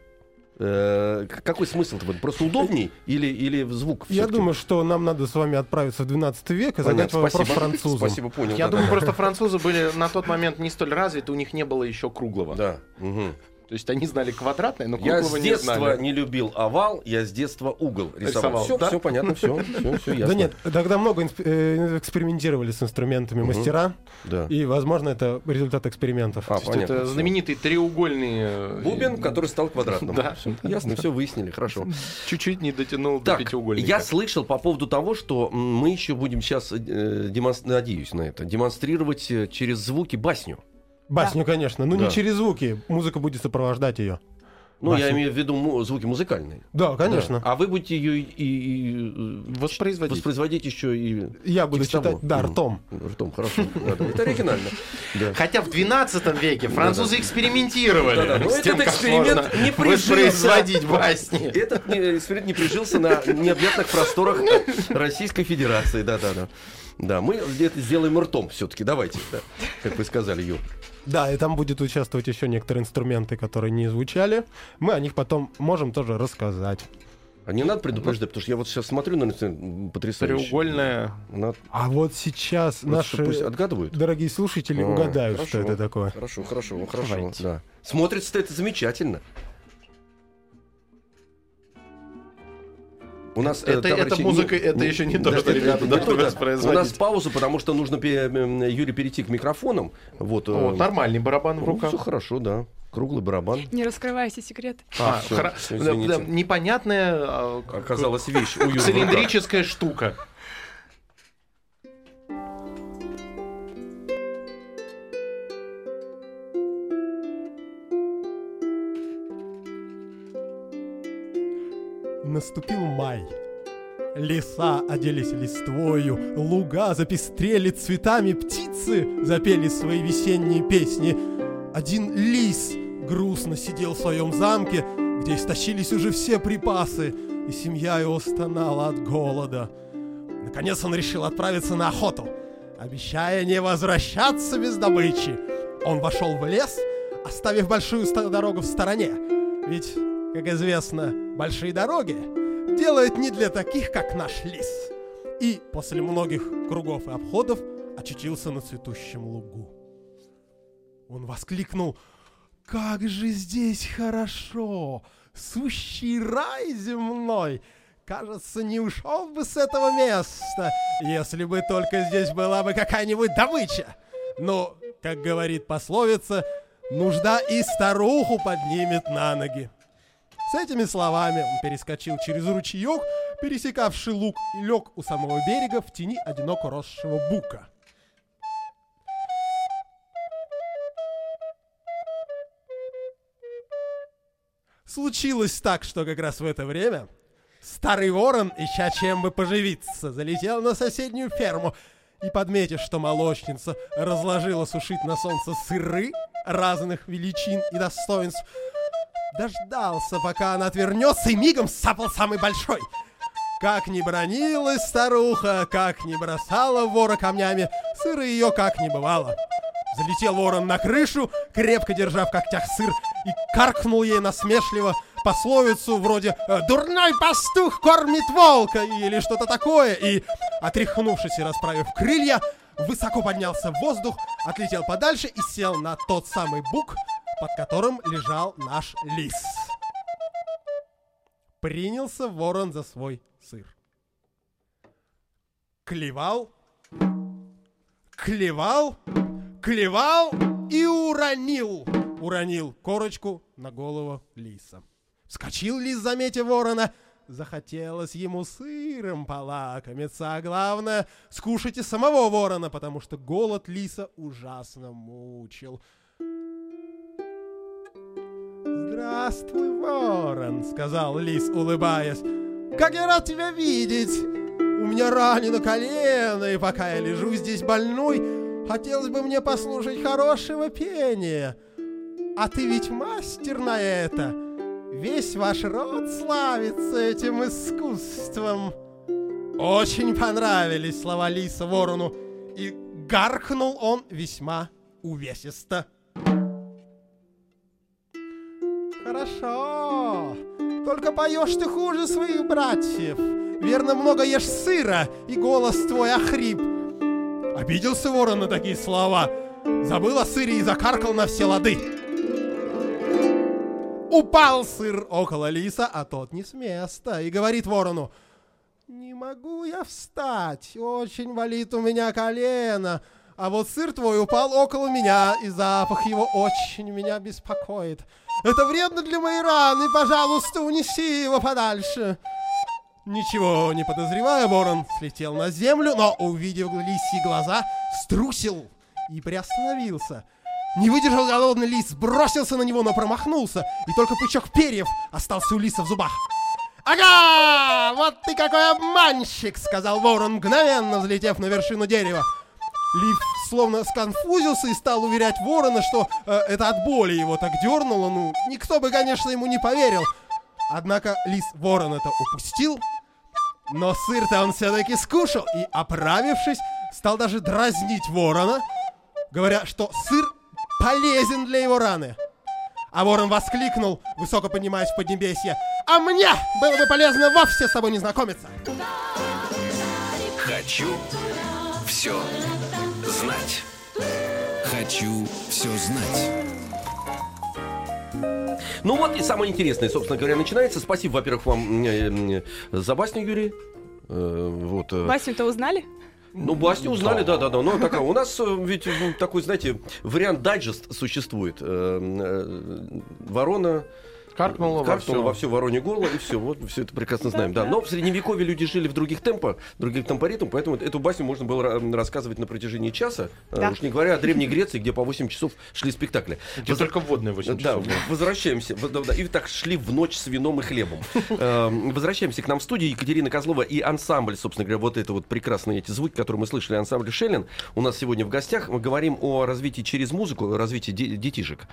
Э, 0.59 1.25
какой 1.43 1.65
смысл-то 1.65 2.05
в 2.05 2.09
этом? 2.11 2.21
Просто 2.21 2.43
удобней 2.43 2.91
или, 3.07 3.25
или 3.25 3.63
звук? 3.63 4.05
Я 4.09 4.27
думаю, 4.27 4.53
что 4.53 4.83
нам 4.83 5.05
надо 5.05 5.25
с 5.25 5.33
вами 5.33 5.57
отправиться 5.57 6.03
в 6.03 6.05
12 6.05 6.49
век 6.51 6.77
и 6.77 6.83
задать 6.83 6.97
Понятно, 6.97 7.19
вопрос 7.19 7.33
спасибо. 7.33 7.59
французам. 7.59 7.97
Спасибо, 7.97 8.29
понял. 8.29 8.55
Я 8.57 8.65
да, 8.65 8.71
думаю, 8.71 8.85
да, 8.85 8.91
просто 8.91 9.13
французы 9.13 9.57
были 9.57 9.89
на 9.95 10.07
тот 10.07 10.27
момент 10.27 10.59
не 10.59 10.69
столь 10.69 10.93
развиты, 10.93 11.31
у 11.31 11.35
них 11.35 11.53
не 11.53 11.65
было 11.65 11.83
еще 11.83 12.11
круглого. 12.11 12.55
Да. 12.55 12.77
мгм. 12.99 13.33
То 13.69 13.73
есть 13.73 13.87
они 13.91 14.07
знали 14.07 14.31
квадратное, 14.31 14.87
но 14.87 14.97
Я 14.97 15.21
с 15.21 15.31
не 15.31 15.41
детства 15.41 15.75
знали. 15.75 16.01
не 16.01 16.11
любил 16.11 16.51
овал, 16.55 17.03
я 17.05 17.23
с 17.23 17.31
детства 17.31 17.69
угол 17.69 18.11
рисовал. 18.17 18.63
Рисовал, 18.63 18.63
Все, 18.65 18.77
да? 18.79 18.87
все 18.87 18.99
понятно, 18.99 19.35
все, 19.35 19.59
все, 19.59 19.97
все 19.99 20.13
ясно. 20.13 20.27
Да 20.27 20.33
нет, 20.33 20.53
тогда 20.73 20.97
много 20.97 21.27
э, 21.37 21.97
экспериментировали 21.99 22.71
с 22.71 22.81
инструментами 22.81 23.43
мастера, 23.43 23.93
Да. 24.23 24.47
и, 24.49 24.65
возможно, 24.65 25.09
это 25.09 25.39
результат 25.45 25.85
экспериментов. 25.85 26.45
А, 26.49 26.59
понятно, 26.59 26.93
это 26.95 27.05
знаменитый 27.05 27.53
треугольный... 27.53 28.39
э, 28.39 28.81
Бубен, 28.83 29.21
который 29.21 29.45
стал 29.45 29.69
квадратным. 29.69 30.15
Да. 30.15 30.35
Ясно, 30.63 30.95
все 30.95 31.11
выяснили, 31.11 31.51
хорошо. 31.51 31.85
Чуть-чуть 32.25 32.61
не 32.61 32.71
дотянул 32.71 33.19
до 33.19 33.25
Так, 33.33 33.37
пятиугольника. 33.39 33.87
я 33.87 33.99
слышал 33.99 34.43
по 34.43 34.57
поводу 34.57 34.87
того, 34.87 35.13
что 35.13 35.51
мы 35.51 35.91
еще 35.91 36.15
будем 36.15 36.41
сейчас, 36.41 36.71
надеюсь 37.65 38.13
на 38.13 38.23
это, 38.23 38.45
демонстрировать 38.45 39.29
э, 39.29 39.47
через 39.47 39.77
звуки 39.77 40.15
басню. 40.15 40.57
Басню, 41.09 41.43
конечно, 41.45 41.85
но 41.85 41.95
Да. 41.97 42.05
не 42.05 42.11
через 42.11 42.35
звуки. 42.35 42.79
Музыка 42.87 43.19
будет 43.19 43.41
сопровождать 43.41 43.99
ее. 43.99 44.19
Ну, 44.81 44.93
я 44.93 45.07
Басню. 45.07 45.17
имею 45.17 45.33
в 45.33 45.37
виду 45.37 45.55
му- 45.55 45.83
звуки 45.83 46.05
музыкальные. 46.05 46.61
Да, 46.71 46.95
конечно. 46.95 47.41
Да. 47.41 47.51
А 47.51 47.55
вы 47.57 47.67
будете 47.67 47.97
ее 47.97 48.19
и, 48.19 48.21
и, 48.21 49.09
э, 49.09 49.59
Воспроизводить. 49.59 50.15
воспроизводить 50.15 50.63
еще 50.63 50.95
и 50.97 51.27
Я 51.43 51.67
буду 51.67 51.83
текстово. 51.83 52.05
читать, 52.05 52.19
да, 52.21 52.41
ртом. 52.43 52.79
Ртом, 53.11 53.33
хорошо. 53.33 53.63
Да, 53.75 53.95
да, 53.97 54.05
Это 54.05 54.23
оригинально. 54.23 54.69
Да. 55.19 55.33
Хотя 55.33 55.61
в 55.61 55.69
12 55.69 56.39
веке 56.41 56.69
французы 56.69 57.17
экспериментировали 57.17 58.41
но 58.41 58.49
тем, 58.61 58.75
этот 58.75 58.87
эксперимент 58.87 59.53
не 59.61 59.71
прижился. 59.73 60.13
воспроизводить 60.13 60.85
басни. 60.85 61.47
Этот 61.59 61.83
эксперимент 61.89 62.47
не 62.47 62.53
прижился 62.53 62.99
на 62.99 63.21
необъятных 63.25 63.87
просторах 63.87 64.39
Российской 64.89 65.43
Федерации. 65.43 66.03
Да, 66.03 66.17
да, 66.17 66.33
да. 66.33 66.47
Да, 66.99 67.21
мы 67.21 67.35
это 67.35 67.79
сделаем 67.79 68.17
ртом 68.19 68.47
все-таки. 68.49 68.83
Давайте, 68.85 69.19
да, 69.31 69.39
как 69.83 69.97
вы 69.97 70.03
сказали, 70.05 70.41
Ю. 70.41 70.57
Да, 71.09 71.31
и 71.31 71.37
там 71.37 71.55
будет 71.55 71.81
участвовать 71.81 72.27
еще 72.27 72.47
некоторые 72.47 72.83
инструменты, 72.83 73.35
которые 73.35 73.71
не 73.71 73.87
звучали. 73.87 74.43
Мы 74.79 74.93
о 74.93 74.99
них 74.99 75.13
потом 75.15 75.51
можем 75.57 75.91
тоже 75.91 76.17
рассказать. 76.17 76.85
А 77.45 77.51
не 77.51 77.63
надо 77.63 77.81
предупреждать, 77.81 78.29
потому 78.29 78.41
что 78.43 78.51
я 78.51 78.57
вот 78.57 78.67
сейчас 78.67 78.85
смотрю 78.85 79.17
на 79.17 79.31
потрясающий. 79.89 80.35
Треугольная. 80.49 81.11
Надо- 81.31 81.57
А 81.71 81.89
вот 81.89 82.13
сейчас 82.13 82.83
вот 82.83 83.03
что, 83.05 83.17
пусть 83.23 83.39
наши 83.39 83.43
отгадывают. 83.43 83.93
дорогие 83.93 84.29
слушатели 84.29 84.83
А, 84.83 84.85
угадают, 84.87 85.37
хорошо. 85.37 85.49
что 85.49 85.59
это 85.61 85.75
такое. 85.77 86.11
Хорошо, 86.11 86.43
хорошо, 86.43 86.85
хорошо. 86.85 87.15
Давайте. 87.15 87.43
Да. 87.43 87.61
Смотрится 87.81 88.37
это 88.37 88.53
замечательно. 88.53 89.19
У 93.39 93.41
нас, 93.41 93.63
э, 93.63 93.71
Это, 93.71 93.87
это 93.87 93.95
товарищи, 93.95 94.21
музыка, 94.21 94.55
не- 94.55 94.61
это 94.61 94.79
не- 94.79 94.87
еще 94.87 95.05
не 95.05 95.17
то, 95.17 95.31
что 95.31 95.39
это 95.39 95.53
ребята 95.53 95.83
не 95.85 95.89
должны 95.89 96.15
да. 96.17 96.23
У 96.23 96.25
воспроизводить. 96.25 96.73
нас 96.79 96.91
пауза, 96.91 97.29
потому 97.29 97.57
что 97.59 97.73
нужно, 97.73 97.95
Юре, 97.95 98.91
перейти 98.91 99.23
к 99.23 99.29
микрофонам. 99.29 99.93
Вот, 100.19 100.49
э, 100.49 100.51
Вот, 100.51 100.77
нормальный 100.77 101.19
барабан 101.19 101.59
в 101.61 101.63
руках. 101.63 101.89
все 101.89 101.97
хорошо, 101.97 102.39
да. 102.39 102.65
Круглый 102.91 103.21
барабан. 103.21 103.61
Не 103.71 103.85
раскрывайте 103.85 104.41
секрет. 104.41 104.79
А, 104.99 105.21
извините. 105.69 106.07
да, 106.17 106.23
непонятная 106.27 107.13
а, 107.21 107.63
Оказалась 107.71 108.27
вещь. 108.27 108.55
цилиндрическая 108.57 109.63
штука. 109.63 110.15
Наступил 122.39 122.79
май. 122.79 123.27
Леса 124.15 124.81
оделись 124.89 125.33
листвою, 125.33 126.17
луга 126.37 126.93
запестрели 126.93 127.69
цветами, 127.69 128.31
птицы 128.31 129.25
запели 129.25 129.67
свои 129.67 130.01
весенние 130.01 130.63
песни. 130.63 131.17
Один 131.73 132.15
лис 132.15 132.71
грустно 133.05 133.57
сидел 133.57 133.93
в 133.93 133.97
своем 133.97 134.31
замке, 134.31 134.85
где 135.21 135.35
истощились 135.35 135.91
уже 135.91 136.11
все 136.11 136.39
припасы, 136.39 137.13
и 137.49 137.51
семья 137.51 137.99
его 137.99 138.21
стонала 138.21 138.87
от 138.87 139.03
голода. 139.03 139.69
Наконец 140.45 140.81
он 140.85 140.95
решил 140.95 141.25
отправиться 141.25 141.75
на 141.75 141.89
охоту, 141.89 142.29
обещая 142.79 143.43
не 143.43 143.59
возвращаться 143.59 144.57
без 144.57 144.77
добычи. 144.77 145.37
Он 145.83 145.99
вошел 145.99 146.37
в 146.37 146.47
лес, 146.47 146.79
оставив 147.25 147.67
большую 147.67 148.05
дорогу 148.29 148.61
в 148.61 148.65
стороне. 148.65 149.11
Ведь, 149.67 149.93
как 150.33 150.47
известно, 150.47 151.13
большие 151.39 151.71
дороги 151.71 152.17
делают 152.77 153.17
не 153.17 153.31
для 153.31 153.49
таких, 153.49 153.93
как 153.93 154.13
наш 154.13 154.43
лис. 154.43 154.67
И 155.39 155.61
после 155.71 156.01
многих 156.01 156.43
кругов 156.67 157.07
и 157.07 157.11
обходов 157.11 157.59
очутился 157.97 158.51
на 158.51 158.59
цветущем 158.59 159.23
лугу. 159.25 159.69
Он 161.07 161.25
воскликнул 161.25 161.97
«Как 162.65 163.07
же 163.07 163.29
здесь 163.29 163.87
хорошо! 163.87 165.01
Сущий 165.33 166.21
рай 166.21 166.73
земной! 166.73 167.61
Кажется, 168.03 168.61
не 168.61 168.81
ушел 168.81 169.29
бы 169.29 169.45
с 169.45 169.55
этого 169.55 169.91
места, 169.91 170.71
если 171.03 171.45
бы 171.45 171.61
только 171.69 172.01
здесь 172.09 172.31
была 172.31 172.63
бы 172.63 172.73
какая-нибудь 172.73 173.31
добыча. 173.37 173.95
Но, 174.39 174.77
как 175.01 175.21
говорит 175.21 175.67
пословица, 175.67 176.43
нужда 176.91 177.39
и 177.39 177.61
старуху 177.61 178.39
поднимет 178.43 179.05
на 179.05 179.35
ноги. 179.35 179.69
С 180.51 180.55
этими 180.55 180.85
словами 180.85 181.41
он 181.41 181.59
перескочил 181.61 182.17
через 182.17 182.47
ручеек, 182.47 183.01
пересекавший 183.41 184.13
луг, 184.13 184.35
и 184.57 184.65
лег 184.65 184.97
у 184.97 185.03
самого 185.03 185.39
берега 185.47 185.81
в 185.81 185.93
тени 185.93 186.17
одиноко 186.25 186.69
росшего 186.69 187.19
бука. 187.29 187.69
Случилось 194.85 195.61
так, 195.61 195.83
что 195.83 196.03
как 196.03 196.17
раз 196.17 196.39
в 196.39 196.45
это 196.45 196.65
время 196.65 197.07
Старый 197.61 198.09
ворон, 198.09 198.53
ища 198.57 198.89
чем 198.89 199.21
бы 199.21 199.31
поживиться, 199.31 200.11
залетел 200.11 200.61
на 200.61 200.75
соседнюю 200.75 201.29
ферму 201.29 201.75
и, 202.23 202.29
подметив, 202.29 202.79
что 202.79 202.99
молочница 202.99 203.75
разложила 203.97 204.65
сушить 204.65 205.03
на 205.03 205.17
солнце 205.17 205.53
сыры 205.67 206.11
разных 206.45 207.07
величин 207.07 207.61
и 207.71 207.75
достоинств, 207.77 208.43
дождался, 209.37 210.19
пока 210.19 210.53
она 210.53 210.67
отвернется, 210.67 211.29
и 211.29 211.35
мигом 211.35 211.67
сапал 211.67 212.09
самый 212.09 212.37
большой. 212.37 212.79
Как 213.61 213.87
ни 213.87 214.01
бронилась 214.01 214.81
старуха, 214.87 215.67
как 215.69 216.05
ни 216.05 216.15
бросала 216.15 216.85
вора 216.85 217.17
камнями, 217.17 217.69
сыра 218.01 218.23
ее 218.23 218.51
как 218.51 218.79
не 218.79 218.89
бывало. 218.89 219.35
Залетел 219.97 220.35
ворон 220.35 220.67
на 220.67 220.77
крышу, 220.77 221.29
крепко 221.53 221.93
держа 221.93 222.25
в 222.25 222.31
когтях 222.31 222.63
сыр, 222.77 222.91
и 223.25 223.29
каркнул 223.53 224.03
ей 224.03 224.19
насмешливо 224.19 224.95
пословицу 225.23 225.97
вроде 225.97 226.35
э, 226.47 226.61
«Дурной 226.67 227.11
пастух 227.19 227.81
кормит 227.81 228.23
волка» 228.29 228.83
или 228.83 229.19
что-то 229.19 229.45
такое, 229.45 229.93
и, 229.93 230.23
отряхнувшись 230.61 231.37
и 231.37 231.43
расправив 231.43 231.87
крылья, 231.95 232.39
высоко 232.87 233.21
поднялся 233.21 233.71
в 233.71 233.79
воздух, 233.81 234.15
отлетел 234.45 234.83
подальше 234.85 235.27
и 235.27 235.41
сел 235.53 235.75
на 235.75 235.97
тот 236.07 236.27
самый 236.27 236.61
бук, 236.71 236.95
под 237.39 237.49
которым 237.55 238.01
лежал 238.05 238.53
наш 238.57 238.95
лис. 239.03 239.33
Принялся 241.61 242.27
ворон 242.27 242.73
за 242.73 242.83
свой 242.83 243.21
сыр. 243.41 243.65
Клевал, 245.83 246.51
клевал, 248.11 248.97
клевал 249.61 250.31
и 250.69 250.85
уронил. 250.85 251.85
Уронил 252.21 252.73
корочку 252.81 253.43
на 253.55 253.71
голову 253.71 254.21
лиса. 254.35 254.83
Вскочил 255.25 255.79
лис, 255.79 255.97
заметив 255.97 256.45
ворона. 256.45 256.93
Захотелось 257.27 258.15
ему 258.15 258.43
сыром 258.43 259.25
полакомиться, 259.25 260.35
а 260.35 260.41
главное, 260.41 261.07
скушать 261.29 261.77
и 261.77 261.83
самого 261.83 262.27
ворона, 262.29 262.71
потому 262.71 263.01
что 263.01 263.17
голод 263.17 263.67
лиса 263.67 264.09
ужасно 264.15 264.91
мучил. 264.91 265.79
«Здравствуй, 268.99 269.79
ворон»,— 269.79 270.61
сказал 270.71 271.17
лис, 271.19 271.47
улыбаясь. 271.47 272.19
«Как 272.77 272.93
я 272.93 273.07
рад 273.07 273.23
тебя 273.23 273.49
видеть! 273.49 274.09
У 274.09 274.87
меня 274.87 275.09
ранено 275.09 275.61
колено, 275.61 276.43
и 276.43 276.57
пока 276.57 276.95
я 276.95 276.99
лежу 276.99 277.33
здесь 277.33 277.63
больной, 277.63 278.21
хотелось 278.67 279.07
бы 279.07 279.21
мне 279.21 279.39
послушать 279.39 280.03
хорошего 280.03 280.67
пения. 280.67 281.55
А 282.35 282.49
ты 282.49 282.67
ведь 282.67 282.89
мастер 282.89 283.57
на 283.59 283.79
это!» 283.79 284.35
Весь 284.91 285.37
ваш 285.37 285.63
род 285.63 286.11
славится 286.11 286.99
этим 286.99 287.41
искусством. 287.45 288.73
Очень 289.57 290.13
понравились 290.13 291.01
слова 291.01 291.29
Лиса 291.29 291.65
ворону, 291.65 292.13
и 292.57 292.75
гаркнул 293.07 293.77
он 293.79 294.03
весьма 294.09 294.69
увесисто. 295.03 295.85
Хорошо, 299.11 300.37
только 300.85 301.11
поешь 301.11 301.55
ты 301.55 301.65
хуже 301.65 302.05
своих 302.05 302.47
братьев. 302.47 303.17
Верно, 303.59 303.95
много 303.95 304.23
ешь 304.23 304.47
сыра, 304.47 305.09
и 305.27 305.35
голос 305.35 305.87
твой 305.87 306.13
охрип. 306.13 306.59
Обиделся 307.57 308.11
ворон 308.11 308.41
на 308.41 308.47
такие 308.47 308.75
слова, 308.75 309.31
забыл 309.83 310.19
о 310.19 310.25
сыре 310.25 310.59
и 310.59 310.61
закаркал 310.61 311.15
на 311.15 311.25
все 311.25 311.45
лады. 311.45 311.75
Упал 314.11 314.63
сыр 314.63 315.07
около 315.09 315.49
лиса, 315.49 315.89
а 315.91 316.05
тот 316.05 316.31
не 316.31 316.43
с 316.43 316.53
места, 316.53 317.19
и 317.19 317.31
говорит 317.31 317.65
ворону, 317.65 318.11
«Не 318.87 319.15
могу 319.15 319.63
я 319.63 319.83
встать, 319.83 320.77
очень 320.77 321.33
болит 321.33 321.73
у 321.73 321.81
меня 321.81 322.11
колено, 322.13 323.01
а 323.37 323.49
вот 323.49 323.69
сыр 323.69 323.91
твой 323.91 324.21
упал 324.21 324.53
около 324.53 324.87
меня, 324.87 325.33
и 325.43 325.49
запах 325.49 326.05
его 326.05 326.29
очень 326.35 326.91
меня 326.91 327.17
беспокоит. 327.17 328.01
Это 328.43 328.65
вредно 328.65 329.01
для 329.01 329.19
моей 329.19 329.41
раны, 329.41 329.89
пожалуйста, 329.91 330.61
унеси 330.61 331.23
его 331.23 331.39
подальше». 331.39 332.17
Ничего 333.05 333.73
не 333.73 333.83
подозревая, 333.83 334.47
ворон 334.47 334.85
слетел 334.99 335.33
на 335.33 335.49
землю, 335.49 335.95
но, 335.95 336.13
увидев 336.19 336.71
лисьи 336.71 337.23
глаза, 337.23 337.63
струсил 338.03 338.67
и 339.11 339.19
приостановился– 339.19 340.25
не 340.75 340.89
выдержал 340.89 341.25
голодный 341.25 341.67
лис, 341.67 341.93
бросился 341.93 342.55
на 342.55 342.61
него, 342.61 342.83
но 342.83 342.93
промахнулся, 342.93 343.65
и 343.87 343.93
только 343.93 344.15
пучок 344.15 344.51
перьев 344.51 344.87
остался 345.11 345.55
у 345.55 345.57
лиса 345.57 345.81
в 345.81 345.87
зубах. 345.87 346.11
«Ага! 346.85 347.93
Вот 347.95 348.21
ты 348.23 348.35
какой 348.35 348.71
обманщик!»— 348.71 349.57
сказал 349.57 349.99
ворон, 349.99 350.33
мгновенно 350.33 350.99
взлетев 350.99 351.39
на 351.39 351.47
вершину 351.47 351.87
дерева. 351.87 352.23
Лив 352.95 353.19
словно 353.49 353.83
сконфузился 353.83 354.67
и 354.67 354.73
стал 354.73 355.03
уверять 355.03 355.39
ворона, 355.41 355.81
что 355.81 356.07
э, 356.25 356.39
это 356.49 356.69
от 356.69 356.83
боли 356.85 357.13
его 357.13 357.37
так 357.37 357.51
дернуло. 357.61 358.09
Ну, 358.09 358.33
никто 358.47 358.79
бы, 358.79 358.89
конечно, 358.89 359.29
ему 359.29 359.45
не 359.45 359.59
поверил. 359.59 360.03
Однако 360.71 361.15
лис 361.25 361.43
ворон 361.55 361.93
это 361.93 362.09
упустил. 362.09 362.79
Но 363.71 363.93
сыр-то 363.93 364.43
он 364.43 364.53
все-таки 364.53 364.95
скушал 364.95 365.45
и, 365.55 365.67
оправившись, 365.71 366.57
стал 366.91 367.17
даже 367.17 367.39
дразнить 367.39 368.07
ворона, 368.09 368.61
говоря, 369.31 369.65
что 369.65 369.91
сыр 370.07 370.25
полезен 370.79 371.45
для 371.45 371.59
его 371.59 371.77
раны. 371.77 372.15
А 372.91 373.03
ворон 373.03 373.29
воскликнул, 373.29 374.01
высоко 374.17 374.49
поднимаясь 374.49 374.89
в 374.89 374.95
поднебесье. 374.95 375.55
А 375.85 375.99
мне 375.99 376.29
было 376.59 376.77
бы 376.77 376.87
полезно 376.87 377.31
вовсе 377.31 377.67
с 377.67 377.73
тобой 377.73 377.91
не 377.91 377.99
знакомиться. 377.99 378.47
Хочу 380.37 380.97
все 381.85 382.19
знать. 383.19 383.63
Хочу 384.65 385.27
все 385.49 385.69
знать. 385.77 386.31
Ну 388.83 388.95
вот 388.95 389.15
и 389.17 389.21
самое 389.21 389.51
интересное, 389.51 389.89
собственно 389.89 390.17
говоря, 390.17 390.37
начинается. 390.37 390.79
Спасибо, 390.79 391.13
во-первых, 391.13 391.45
вам 391.45 391.83
э, 391.83 392.41
э, 392.71 392.77
за 392.77 392.95
басню, 392.95 393.25
Юрий. 393.25 393.53
Э, 394.07 394.49
вот, 394.49 394.93
э, 394.93 395.05
Басню-то 395.05 395.45
узнали? 395.45 395.85
Ну, 396.33 396.55
басню 396.55 396.91
узнали, 396.91 397.23
да, 397.23 397.37
да, 397.37 397.49
да. 397.49 397.61
Но 397.61 397.77
такая, 397.77 398.01
у 398.01 398.13
нас 398.13 398.39
э, 398.39 398.57
ведь 398.61 398.85
ну, 398.85 399.13
такой, 399.19 399.41
знаете, 399.41 399.79
вариант 400.03 400.41
дайджест 400.41 400.93
существует. 400.93 401.57
Э, 401.59 401.99
э, 402.01 402.99
Ворона 403.19 403.83
Каркнуло 404.43 404.79
во 404.79 404.85
Каркнуло 404.85 405.21
во 405.21 405.33
все 405.33 405.49
воронье 405.49 405.81
горло, 405.81 406.05
и 406.05 406.17
все, 406.17 406.39
вот 406.39 406.59
все 406.69 406.83
это 406.83 406.93
прекрасно 406.93 407.29
знаем. 407.29 407.51
Да, 407.51 407.65
но 407.65 407.81
в 407.81 407.89
средневековье 407.89 408.45
люди 408.45 408.65
жили 408.65 408.87
в 408.87 408.93
других 408.93 409.19
темпах, 409.19 409.57
других 409.79 410.05
темпоритмах, 410.05 410.49
поэтому 410.51 410.77
эту 410.77 410.97
басню 410.97 411.25
можно 411.25 411.43
было 411.43 411.61
ра- 411.63 411.93
рассказывать 411.93 412.39
на 412.39 412.47
протяжении 412.47 412.89
часа. 412.91 413.27
Да. 413.51 413.67
Э, 413.67 413.71
Уж 413.73 413.81
не 413.81 413.89
говоря 413.89 414.13
о 414.13 414.17
Древней 414.17 414.47
Греции, 414.47 414.79
где 414.79 414.93
по 414.93 415.03
8 415.03 415.27
часов 415.27 415.51
шли 415.73 415.91
спектакли. 415.91 416.37
Где 416.57 416.73
только 416.77 417.01
вводные 417.01 417.33
8 417.33 417.55
Да, 417.57 417.59
часов. 417.81 417.85
возвращаемся. 418.07 418.75
В- 418.77 418.89
да, 418.89 419.01
да, 419.01 419.13
И 419.13 419.27
так 419.27 419.49
шли 419.49 419.75
в 419.75 419.91
ночь 419.91 420.15
с 420.15 420.27
вином 420.27 420.61
и 420.61 420.63
хлебом. 420.63 420.99
Эм, 421.29 421.91
Возвращаемся 421.91 422.41
к 422.41 422.47
нам 422.47 422.59
в 422.59 422.63
студию. 422.63 422.89
Екатерина 422.91 423.29
Козлова 423.29 423.63
и 423.63 423.81
ансамбль, 423.81 424.37
собственно 424.37 424.63
говоря, 424.65 424.77
вот 424.77 424.95
это 424.95 425.11
вот 425.11 425.25
прекрасные 425.25 425.79
эти 425.79 425.91
звуки, 425.91 426.15
которые 426.15 426.39
мы 426.39 426.47
слышали, 426.47 426.77
ансамбль 426.77 427.11
Шеллен. 427.11 427.45
У 427.75 427.81
нас 427.81 427.97
сегодня 427.97 428.25
в 428.25 428.29
гостях. 428.29 428.69
Мы 428.69 428.79
говорим 428.79 429.17
о 429.19 429.45
развитии 429.45 429.81
через 429.81 430.13
музыку, 430.13 430.55
развитии 430.55 430.91
де- 430.91 431.17
детишек. 431.17 431.67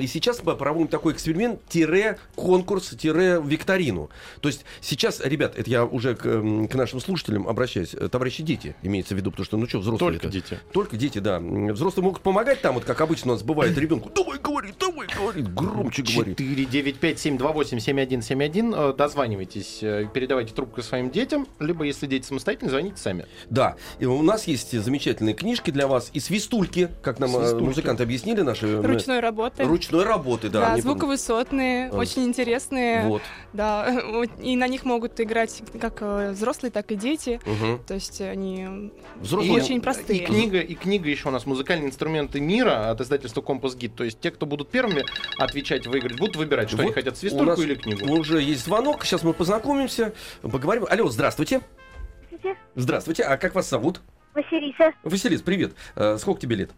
И 0.00 0.08
сейчас 0.08 0.42
мы 0.42 0.56
проводим 0.56 0.88
такой 0.88 1.12
эксперимент, 1.12 1.60
тире 1.68 1.99
конкурс, 2.34 2.90
тире 2.90 3.40
викторину. 3.44 4.10
То 4.40 4.48
есть 4.48 4.64
сейчас, 4.80 5.20
ребят, 5.20 5.54
это 5.56 5.68
я 5.70 5.84
уже 5.84 6.14
к, 6.14 6.26
м, 6.26 6.68
к 6.68 6.74
нашим 6.74 7.00
слушателям 7.00 7.46
обращаюсь, 7.48 7.94
э, 7.94 8.08
товарищи 8.08 8.42
дети, 8.42 8.74
имеется 8.82 9.14
в 9.14 9.18
виду, 9.18 9.30
потому 9.30 9.44
что, 9.46 9.56
ну 9.56 9.66
что, 9.68 9.78
взрослые 9.78 10.18
Только 10.18 10.28
дети. 10.28 10.58
только 10.72 10.96
дети, 10.96 11.18
да. 11.18 11.40
Взрослые 11.40 12.04
могут 12.04 12.22
помогать 12.22 12.60
там, 12.60 12.74
вот 12.74 12.84
как 12.84 13.00
обычно 13.00 13.32
у 13.32 13.34
нас 13.34 13.42
бывает 13.42 13.76
ребенку. 13.78 14.10
Давай 14.14 14.38
говори, 14.38 14.72
давай 14.78 15.06
говори, 15.16 15.42
громче 15.42 16.02
говори. 16.02 16.32
4, 16.34 16.64
9, 16.66 16.98
5, 16.98 17.18
7, 17.18 17.38
2, 17.38 17.52
8, 17.52 17.78
7, 17.78 18.00
1, 18.00 18.22
7, 18.22 18.42
1. 18.42 18.74
Э, 18.74 18.94
Дозванивайтесь, 18.96 19.78
э, 19.82 20.06
передавайте 20.12 20.52
трубку 20.54 20.82
своим 20.82 21.10
детям, 21.10 21.46
либо, 21.58 21.84
если 21.84 22.06
дети 22.06 22.26
самостоятельно, 22.26 22.70
звоните 22.70 22.96
сами. 22.96 23.26
Да, 23.48 23.76
и 23.98 24.06
у 24.06 24.22
нас 24.22 24.46
есть 24.46 24.78
замечательные 24.78 25.34
книжки 25.34 25.70
для 25.70 25.86
вас 25.86 26.10
и 26.12 26.20
свистульки, 26.20 26.88
как 27.02 27.18
нам 27.18 27.30
э, 27.36 27.40
Свистульки. 27.40 27.64
музыканты 27.64 28.02
объяснили 28.02 28.40
наши. 28.42 28.80
Ручной 28.80 29.20
работы. 29.20 29.64
Ручной 29.64 30.04
работы, 30.04 30.48
да. 30.48 30.74
Да, 30.76 30.80
звуковысотные, 30.80 31.89
А, 31.90 31.96
очень 31.96 32.24
интересные. 32.24 33.02
Вот. 33.06 33.22
Да, 33.52 34.00
и 34.42 34.56
на 34.56 34.68
них 34.68 34.84
могут 34.84 35.20
играть 35.20 35.62
как 35.80 35.98
э, 36.00 36.30
взрослые, 36.30 36.70
так 36.70 36.90
и 36.92 36.96
дети. 36.96 37.40
Мгм. 37.46 37.82
То 37.86 37.94
есть 37.94 38.20
они 38.20 38.92
Взрослые. 39.16 39.54
очень 39.62 39.76
И 39.76 39.80
простые. 39.80 40.20
книга, 40.26 40.60
и 40.60 40.74
книга 40.74 41.08
еще 41.08 41.28
у 41.28 41.32
нас 41.32 41.46
«Музыкальные 41.46 41.88
инструменты 41.88 42.40
мира» 42.40 42.90
от 42.90 43.00
издательства 43.00 43.40
«Компас 43.42 43.74
Гид». 43.76 43.94
То 43.94 44.04
есть 44.04 44.20
те, 44.20 44.30
кто 44.30 44.46
будут 44.46 44.70
первыми 44.70 45.04
отвечать, 45.38 45.86
выиграть, 45.86 46.18
будут 46.18 46.36
выбирать, 46.36 46.68
что 46.68 46.76
Вот 46.78 46.84
они 46.84 46.92
хотят, 46.92 47.14
у 47.14 47.16
свистульку 47.16 47.44
нас 47.44 47.58
или 47.60 47.74
книгу. 47.74 48.10
Уже 48.12 48.40
есть 48.40 48.64
звонок, 48.64 49.04
сейчас 49.04 49.22
мы 49.22 49.32
познакомимся, 49.34 50.12
поговорим. 50.42 50.86
Алло, 50.88 51.08
здравствуйте. 51.08 51.60
Здравствуйте, 52.30 52.58
Здравствуйте, 52.74 53.22
а 53.24 53.36
как 53.36 53.54
вас 53.54 53.68
зовут? 53.68 54.00
Василиса, 54.34 54.92
Василис, 55.02 55.42
привет. 55.42 55.72
Э, 55.96 56.16
Сколько 56.18 56.40
тебе 56.40 56.56
лет? 56.56 56.70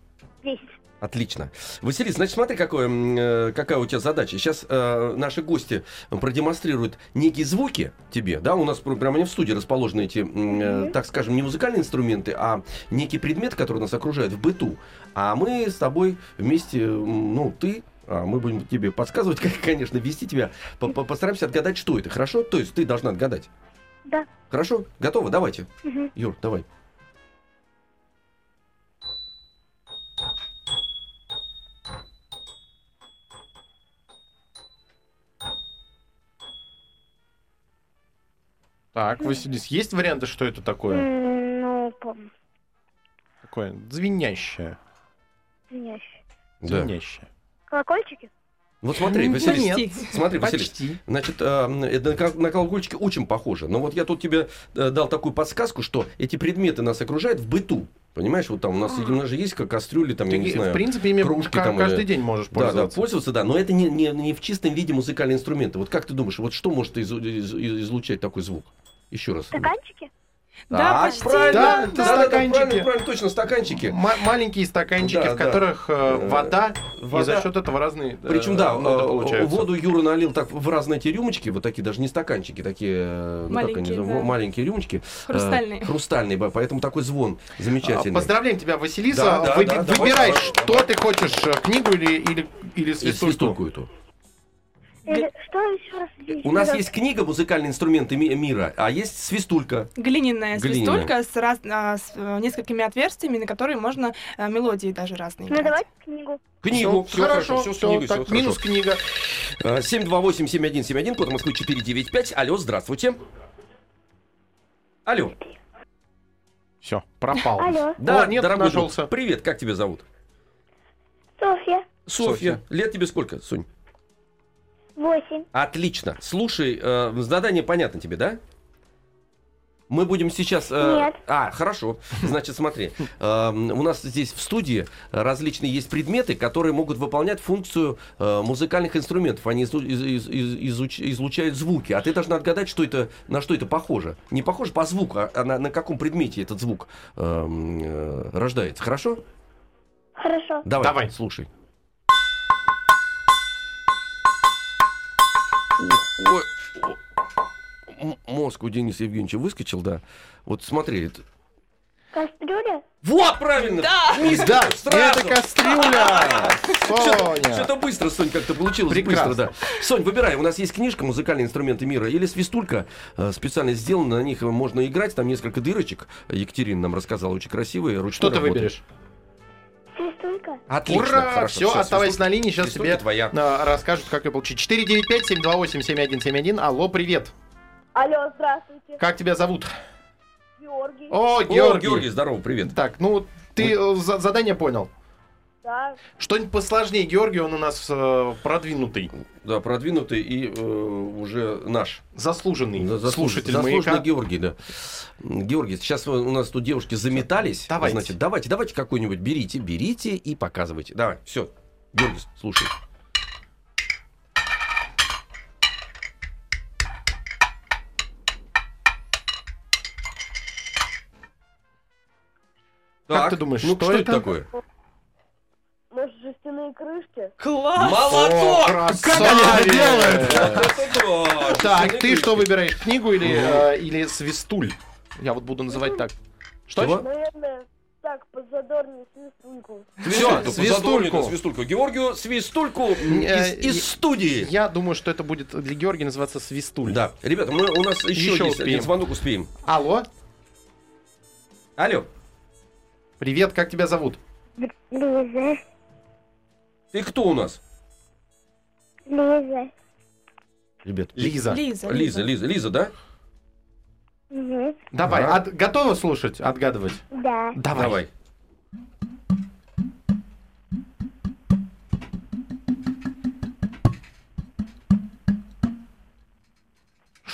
10. 0.42 0.58
Отлично. 1.02 1.50
Василий, 1.82 2.12
значит, 2.12 2.34
смотри, 2.34 2.56
какое, 2.56 2.88
э, 2.88 3.52
какая 3.56 3.76
у 3.78 3.86
тебя 3.86 3.98
задача. 3.98 4.38
Сейчас 4.38 4.64
э, 4.68 5.14
наши 5.16 5.42
гости 5.42 5.82
продемонстрируют 6.10 6.96
некие 7.14 7.44
звуки 7.44 7.90
тебе, 8.12 8.38
да, 8.38 8.54
у 8.54 8.64
нас 8.64 8.78
пр- 8.78 8.94
прямо 8.94 9.18
не 9.18 9.24
в 9.24 9.28
студии 9.28 9.52
расположены 9.52 10.02
эти, 10.02 10.24
э, 10.24 10.90
так 10.92 11.04
скажем, 11.04 11.34
не 11.34 11.42
музыкальные 11.42 11.80
инструменты, 11.80 12.32
а 12.38 12.62
некие 12.92 13.20
предметы, 13.20 13.56
которые 13.56 13.80
нас 13.82 13.92
окружают 13.92 14.32
в 14.32 14.40
быту. 14.40 14.76
А 15.12 15.34
мы 15.34 15.68
с 15.68 15.74
тобой 15.74 16.18
вместе, 16.38 16.86
ну, 16.86 17.52
ты, 17.58 17.82
а 18.06 18.24
мы 18.24 18.38
будем 18.38 18.64
тебе 18.64 18.92
подсказывать, 18.92 19.40
как, 19.40 19.52
конечно, 19.60 19.98
вести 19.98 20.28
тебя. 20.28 20.52
По- 20.78 20.86
по- 20.86 21.02
Постараемся 21.02 21.46
отгадать, 21.46 21.78
что 21.78 21.98
это, 21.98 22.10
хорошо? 22.10 22.44
То 22.44 22.60
есть 22.60 22.74
ты 22.74 22.84
должна 22.84 23.10
отгадать. 23.10 23.50
Да. 24.04 24.24
Хорошо? 24.50 24.84
Готово? 25.00 25.30
Давайте. 25.30 25.66
Мгм. 25.82 26.12
Юр, 26.14 26.36
давай. 26.40 26.64
Так, 38.92 39.20
Василис, 39.22 39.66
есть 39.66 39.92
варианты, 39.94 40.26
что 40.26 40.44
это 40.44 40.60
такое? 40.60 41.00
Ну, 41.00 41.92
пом- 42.00 42.30
Такое 43.40 43.74
звенящее. 43.90 44.76
извиняюсь. 45.70 46.02
Да. 46.60 46.82
Звенящее. 46.82 47.26
Колокольчики? 47.64 48.30
Вот 48.82 48.96
смотри, 48.96 49.26
М, 49.26 49.32
Василий, 49.32 49.64
нет. 49.64 49.92
смотри, 50.12 50.38
Василий, 50.40 50.64
Почти. 50.64 50.96
Значит, 51.06 51.36
э, 51.40 51.66
на 51.68 51.88
на 52.34 52.50
колокольчике 52.50 52.96
очень 52.96 53.26
похоже. 53.26 53.68
Но 53.68 53.78
вот 53.78 53.94
я 53.94 54.04
тут 54.04 54.20
тебе 54.20 54.48
э, 54.74 54.90
дал 54.90 55.08
такую 55.08 55.32
подсказку, 55.32 55.82
что 55.82 56.04
эти 56.18 56.34
предметы 56.36 56.82
нас 56.82 57.00
окружают 57.00 57.38
в 57.40 57.48
быту. 57.48 57.86
Понимаешь, 58.12 58.50
вот 58.50 58.60
там 58.60 58.74
у 58.74 58.78
нас, 58.78 58.98
у 58.98 59.02
нас 59.14 59.28
же 59.28 59.36
есть 59.36 59.54
как 59.54 59.70
кастрюли, 59.70 60.14
там, 60.14 60.28
я 60.28 60.36
не 60.36 60.46
Ты, 60.50 60.56
знаю. 60.56 60.70
в 60.70 60.74
принципе, 60.74 61.10
ими 61.10 61.22
кружки 61.22 61.52
там 61.52 61.78
каждый 61.78 62.00
или- 62.00 62.06
день 62.06 62.20
можешь 62.20 62.48
Да, 62.48 62.54
да, 62.60 62.66
пользоваться. 62.66 62.96
пользоваться, 63.00 63.32
да, 63.32 63.44
но 63.44 63.56
это 63.56 63.72
не, 63.72 63.88
не, 63.88 64.08
не 64.10 64.34
в 64.34 64.40
чистом 64.40 64.74
виде 64.74 64.92
музыкальные 64.92 65.36
инструменты. 65.36 65.78
Вот 65.78 65.88
как 65.88 66.04
ты 66.04 66.12
думаешь, 66.12 66.38
вот 66.38 66.52
что 66.52 66.70
может 66.70 66.98
из- 66.98 67.10
из- 67.12 67.54
из- 67.54 67.80
излучать 67.84 68.20
такой 68.20 68.42
звук? 68.42 68.64
Еще 69.12 69.34
раз. 69.34 69.46
Стаканчики? 69.46 70.10
Да, 70.68 70.78
Так, 70.78 71.02
почти. 71.02 71.22
правильно. 71.24 71.52
Да, 71.60 71.76
Да, 71.76 71.82
это 71.84 71.96
да, 71.96 72.04
да, 72.04 72.22
стаканчики. 72.22 72.56
правильно, 72.58 72.84
правильно, 72.84 73.06
точно, 73.06 73.28
стаканчики. 73.28 73.86
М- 73.86 74.06
маленькие 74.24 74.64
стаканчики, 74.66 75.22
Да, 75.22 75.34
в 75.34 75.36
да. 75.36 75.44
которых 75.44 75.84
э, 75.88 75.92
Э, 76.22 76.28
вода, 76.28 76.72
и 77.00 77.04
вода. 77.04 77.24
за 77.24 77.42
счет 77.42 77.56
этого 77.56 77.78
разные 77.78 78.14
э, 78.22 78.28
Причем, 78.28 78.56
да, 78.56 78.72
э, 78.74 79.44
воду 79.44 79.74
Юра 79.74 80.02
налил 80.02 80.32
так 80.32 80.50
в 80.50 80.68
разные 80.68 80.98
эти 80.98 81.08
рюмочки, 81.08 81.50
вот 81.50 81.62
такие 81.62 81.82
даже 81.82 82.00
не 82.00 82.08
стаканчики, 82.08 82.62
такие 82.62 82.96
э, 82.98 83.46
ну, 83.50 83.54
как 83.54 83.64
они, 83.64 83.72
Маленькие, 83.74 83.96
да. 83.96 84.22
маленькие 84.22 84.66
рюмочки. 84.66 84.96
э, 84.96 85.32
Хрустальные. 85.32 85.84
хрустальные, 85.84 86.38
да, 86.38 86.50
поэтому 86.50 86.80
такой 86.80 87.02
звон 87.02 87.38
замечательный. 87.58 88.12
А, 88.12 88.14
Поздравляем 88.14 88.58
тебя, 88.58 88.76
Василиса. 88.78 89.24
Да, 89.24 89.40
да, 89.40 89.56
Вы- 89.56 89.64
да, 89.66 89.82
давай, 89.82 89.98
выбирай, 89.98 90.32
давай. 90.32 90.42
что 90.42 90.82
ты 90.84 90.96
хочешь, 90.96 91.34
э, 91.44 91.52
книгу 91.62 91.92
или, 91.92 92.14
или, 92.20 92.46
или 92.76 92.90
И 92.90 92.94
свистульку. 92.94 93.26
свистульку 93.26 93.66
эту. 93.66 93.88
Или 95.04 95.32
что 95.48 95.60
еще 95.60 95.98
раз? 95.98 96.08
У 96.44 96.52
нас 96.52 96.72
есть 96.74 96.92
книга 96.92 97.24
«Музыкальные 97.24 97.70
инструменты 97.70 98.16
ми- 98.16 98.34
мира», 98.36 98.72
а 98.76 98.88
есть 98.90 99.18
свистулька. 99.24 99.88
Глиняная 99.96 100.58
Глиняная. 100.58 100.58
свистулька 100.58 101.22
с, 101.24 101.36
раз- 101.36 101.58
а, 101.64 101.96
с, 101.98 102.12
э, 102.14 102.38
несколькими 102.40 102.84
отверстиями, 102.84 103.38
на 103.38 103.46
которые 103.46 103.78
можно 103.78 104.12
э, 104.38 104.48
мелодии 104.48 104.92
даже 104.92 105.16
разные 105.16 105.48
Ну, 105.48 105.56
играть. 105.56 105.64
давайте 105.66 105.88
книгу. 106.04 106.40
Книгу. 106.60 107.02
Всё, 107.04 107.12
Всё 107.16 107.22
хорошо, 107.22 107.56
все 107.62 107.72
с 107.72 107.76
всё, 107.76 107.88
книгой, 107.88 108.06
так, 108.06 108.24
всё 108.26 108.34
минус 108.34 108.56
хорошо. 108.58 108.72
книга. 108.72 108.96
Э, 109.64 109.80
728-7171, 109.82 111.14
код 111.16 111.32
Москвы 111.32 111.52
495. 111.52 112.32
Алло, 112.36 112.56
здравствуйте. 112.56 113.14
Алло. 115.04 115.32
Все, 116.80 117.02
пропал. 117.18 117.60
Алло. 117.60 117.94
Да, 117.98 118.22
О, 118.22 118.26
нет, 118.26 118.42
дорогой 118.42 118.70
друг, 118.70 118.84
нашелся. 118.84 119.06
Привет, 119.08 119.42
как 119.42 119.58
тебя 119.58 119.74
зовут? 119.74 120.00
Софья. 121.40 121.84
Софья. 122.06 122.24
Софья. 122.32 122.60
Лет 122.70 122.92
тебе 122.92 123.06
сколько, 123.08 123.40
Сонь? 123.40 123.64
Восемь. 124.96 125.44
Отлично. 125.52 126.16
Слушай, 126.20 126.78
э, 126.82 127.12
задание 127.18 127.62
понятно 127.62 128.00
тебе, 128.00 128.16
да? 128.16 128.38
Мы 129.88 130.06
будем 130.06 130.30
сейчас... 130.30 130.68
э, 130.70 130.96
Нет. 130.96 131.14
А, 131.26 131.50
хорошо. 131.50 131.98
Значит, 132.22 132.56
смотри. 132.56 132.92
э, 133.20 133.48
у 133.50 133.82
нас 133.82 134.00
здесь 134.00 134.32
в 134.32 134.40
студии 134.40 134.86
различные 135.10 135.70
есть 135.70 135.90
предметы, 135.90 136.34
которые 136.34 136.72
могут 136.72 136.96
выполнять 136.96 137.40
функцию 137.40 137.98
э, 138.18 138.40
музыкальных 138.42 138.96
инструментов. 138.96 139.46
Они 139.46 139.64
из- 139.64 139.74
из- 139.74 140.28
из- 140.28 140.56
изуч- 140.80 141.10
излучают 141.10 141.56
звуки. 141.56 141.92
А 141.92 142.00
ты 142.00 142.14
должна 142.14 142.36
отгадать, 142.36 142.70
что 142.70 142.82
это, 142.84 143.10
на 143.28 143.42
что 143.42 143.52
это 143.54 143.66
похоже. 143.66 144.16
Не 144.30 144.42
похоже 144.42 144.72
по 144.72 144.84
звуку, 144.86 145.18
а 145.18 145.30
а 145.34 145.44
на, 145.44 145.58
на 145.58 145.68
каком 145.70 145.98
предмете 145.98 146.40
этот 146.40 146.58
звук 146.60 146.88
э, 147.16 147.22
э, 147.22 148.30
рождается. 148.32 148.82
Хорошо? 148.82 149.18
Хорошо. 150.14 150.62
Давай, 150.64 150.84
Давай. 150.84 151.10
слушай. 151.10 151.48
Ой, 156.28 158.16
Мозг 158.26 158.62
у 158.64 158.68
Дениса 158.68 159.04
Евгеньевича 159.04 159.38
выскочил, 159.38 159.80
да. 159.80 160.00
Вот 160.44 160.62
смотри. 160.62 161.06
это- 161.06 161.22
Кастрюля? 162.12 162.82
Вот, 163.04 163.38
правильно! 163.38 163.80
Да! 163.82 164.16
Мистер, 164.20 164.46
Да, 164.46 164.70
сразу! 164.76 165.20
это 165.20 165.28
кастрюля. 165.34 166.50
Соня. 166.88 167.54
Что-то 167.54 167.76
быстро, 167.76 168.10
Сонь, 168.10 168.28
как-то 168.28 168.54
получилось 168.54 168.92
Прекрасно. 168.92 169.28
быстро, 169.28 169.46
да. 169.46 169.52
Сонь, 169.82 170.02
выбирай. 170.02 170.34
У 170.36 170.42
нас 170.42 170.58
есть 170.58 170.74
книжка 170.74 171.04
«Музыкальные 171.04 171.46
инструменты 171.46 171.86
мира» 171.86 172.08
или 172.08 172.26
свистулька. 172.26 172.86
э, 173.16 173.32
Специально 173.32 173.72
сделана, 173.72 174.16
на 174.18 174.22
них 174.22 174.42
можно 174.42 174.86
играть. 174.86 175.14
Там 175.14 175.26
несколько 175.26 175.60
дырочек. 175.60 176.06
Екатерина 176.28 176.82
нам 176.82 176.94
рассказала, 176.94 177.32
очень 177.32 177.50
красивые. 177.50 177.98
ручной 178.00 178.12
Что 178.12 178.28
ты 178.30 178.34
работы. 178.36 178.52
выберешь? 178.52 178.82
Свистулька? 180.22 180.58
Отлично, 180.68 181.18
Ура! 181.18 181.30
хорошо. 181.32 181.54
Все, 181.54 181.68
всё, 181.70 181.80
оставайся 181.80 182.20
на 182.20 182.28
линии, 182.28 182.50
сейчас 182.50 182.70
тебе 182.72 182.96
твоя. 182.96 183.30
а, 183.36 183.64
расскажут, 183.64 184.06
как 184.10 184.24
ее 184.24 184.30
получить. 184.30 184.58
495-728-7171. 184.58 186.58
Алло, 186.60 186.88
привет. 186.88 187.32
Алло, 187.92 188.30
здравствуйте. 188.36 188.96
Как 188.98 189.16
тебя 189.16 189.34
зовут? 189.34 189.66
Георгий. 190.60 191.08
О, 191.10 191.38
О, 191.38 191.42
Георгий. 191.42 191.86
Георгий, 191.86 192.08
здорово, 192.08 192.40
привет. 192.40 192.74
Так, 192.74 192.94
ну, 193.00 193.26
ты 193.54 193.74
э, 193.74 193.94
за- 193.96 194.18
задание 194.18 194.54
понял. 194.54 194.88
Да. 195.62 195.94
Что-нибудь 196.18 196.50
посложнее. 196.50 197.04
Георгий, 197.04 197.38
он 197.38 197.54
у 197.54 197.58
нас 197.58 197.86
э, 197.88 198.34
продвинутый, 198.42 199.12
Да, 199.44 199.60
продвинутый 199.60 200.20
и 200.20 200.48
э, 200.52 200.60
уже 200.60 201.58
наш. 201.66 202.02
заслуженный 202.16 202.84
За- 202.84 202.98
заслуж- 202.98 203.30
слушатель 203.32 203.52
заслуженный 203.52 203.84
«Маяка». 203.92 203.98
Георгий, 204.02 204.38
да. 204.38 204.54
Георгий, 205.20 205.76
сейчас 205.76 206.08
у 206.08 206.30
нас 206.32 206.48
тут 206.48 206.64
девушки 206.64 206.96
заметались. 206.96 207.66
Давайте. 207.68 207.96
Значит, 207.96 208.18
давайте, 208.18 208.48
давайте 208.48 208.74
какой-нибудь 208.74 209.20
берите, 209.20 209.58
берите 209.60 210.16
и 210.16 210.34
показывайте. 210.34 210.94
Давай, 210.94 211.18
все. 211.24 211.48
Георгий, 211.94 212.18
слушай. 212.40 212.66
Как 223.08 223.18
Так, 223.22 223.30
ты 223.30 223.36
думаешь, 223.36 223.62
ну 223.62 223.74
что 223.76 223.84
что 223.86 223.92
это 223.92 224.02
это? 224.02 224.12
такое? 224.12 224.46
Может, 225.92 226.14
жестяные 226.22 226.72
крышки? 226.72 227.30
Класс! 227.36 227.90
Молоток! 227.90 228.66
Как 229.02 229.20
они 229.20 229.40
это 229.60 229.70
делают? 229.70 231.58
Так, 231.62 231.98
ты 231.98 232.16
что 232.16 232.34
выбираешь, 232.34 232.76
книгу 232.80 233.12
или, 233.12 233.28
э, 233.74 233.78
или 233.78 234.06
свистуль? 234.06 234.72
Я 235.20 235.34
вот 235.34 235.42
буду 235.44 235.62
называть 235.64 235.96
так. 235.98 236.10
Что? 236.66 237.00
Наверное, 237.02 237.66
так, 238.00 238.26
позадорнее 238.28 239.04
свистульку. 239.14 239.84
Всё, 239.98 240.42
Свистульку, 240.50 241.22
свистульку. 241.24 241.62
Георгию 241.64 242.14
свистульку 242.14 242.88
Э, 242.88 243.54
из, 243.58 243.76
из 243.76 243.84
студии. 243.84 244.46
Я 244.48 244.68
думаю, 244.68 244.94
что 244.94 245.10
это 245.10 245.22
будет 245.22 245.48
для 245.48 245.74
Георгия 245.74 246.06
называться 246.06 246.40
свистуль. 246.40 246.92
Да, 246.92 247.12
ребята, 247.22 247.52
мы, 247.52 247.64
у 247.70 247.82
нас 247.82 248.02
еще, 248.04 248.32
Еще 248.32 248.44
есть 248.44 248.56
успеем. 248.56 248.70
один 248.70 248.82
звонок, 248.82 249.10
успеем. 249.10 249.46
Алло, 249.66 250.02
Алло, 251.76 252.04
привет, 253.18 253.52
как 253.52 253.68
тебя 253.70 253.86
зовут? 253.86 254.16
Лиза. 254.90 255.58
Ты 256.92 257.02
кто 257.02 257.24
у 257.24 257.34
нас? 257.34 257.60
Лиза. 259.06 259.70
Ребят, 260.84 261.10
Лиза. 261.14 261.52
Лиза, 261.54 261.88
Лиза, 261.90 262.22
Лиза, 262.22 262.46
Лиза, 262.46 262.70
да? 262.70 262.90
Угу. 264.30 264.76
Давай, 264.92 265.24
Ага. 265.24 265.34
от- 265.36 265.54
готова 265.54 265.94
слушать, 265.94 266.40
отгадывать? 266.40 266.92
Да. 267.10 267.52
Давай. 267.56 267.82
Давай. 267.82 268.08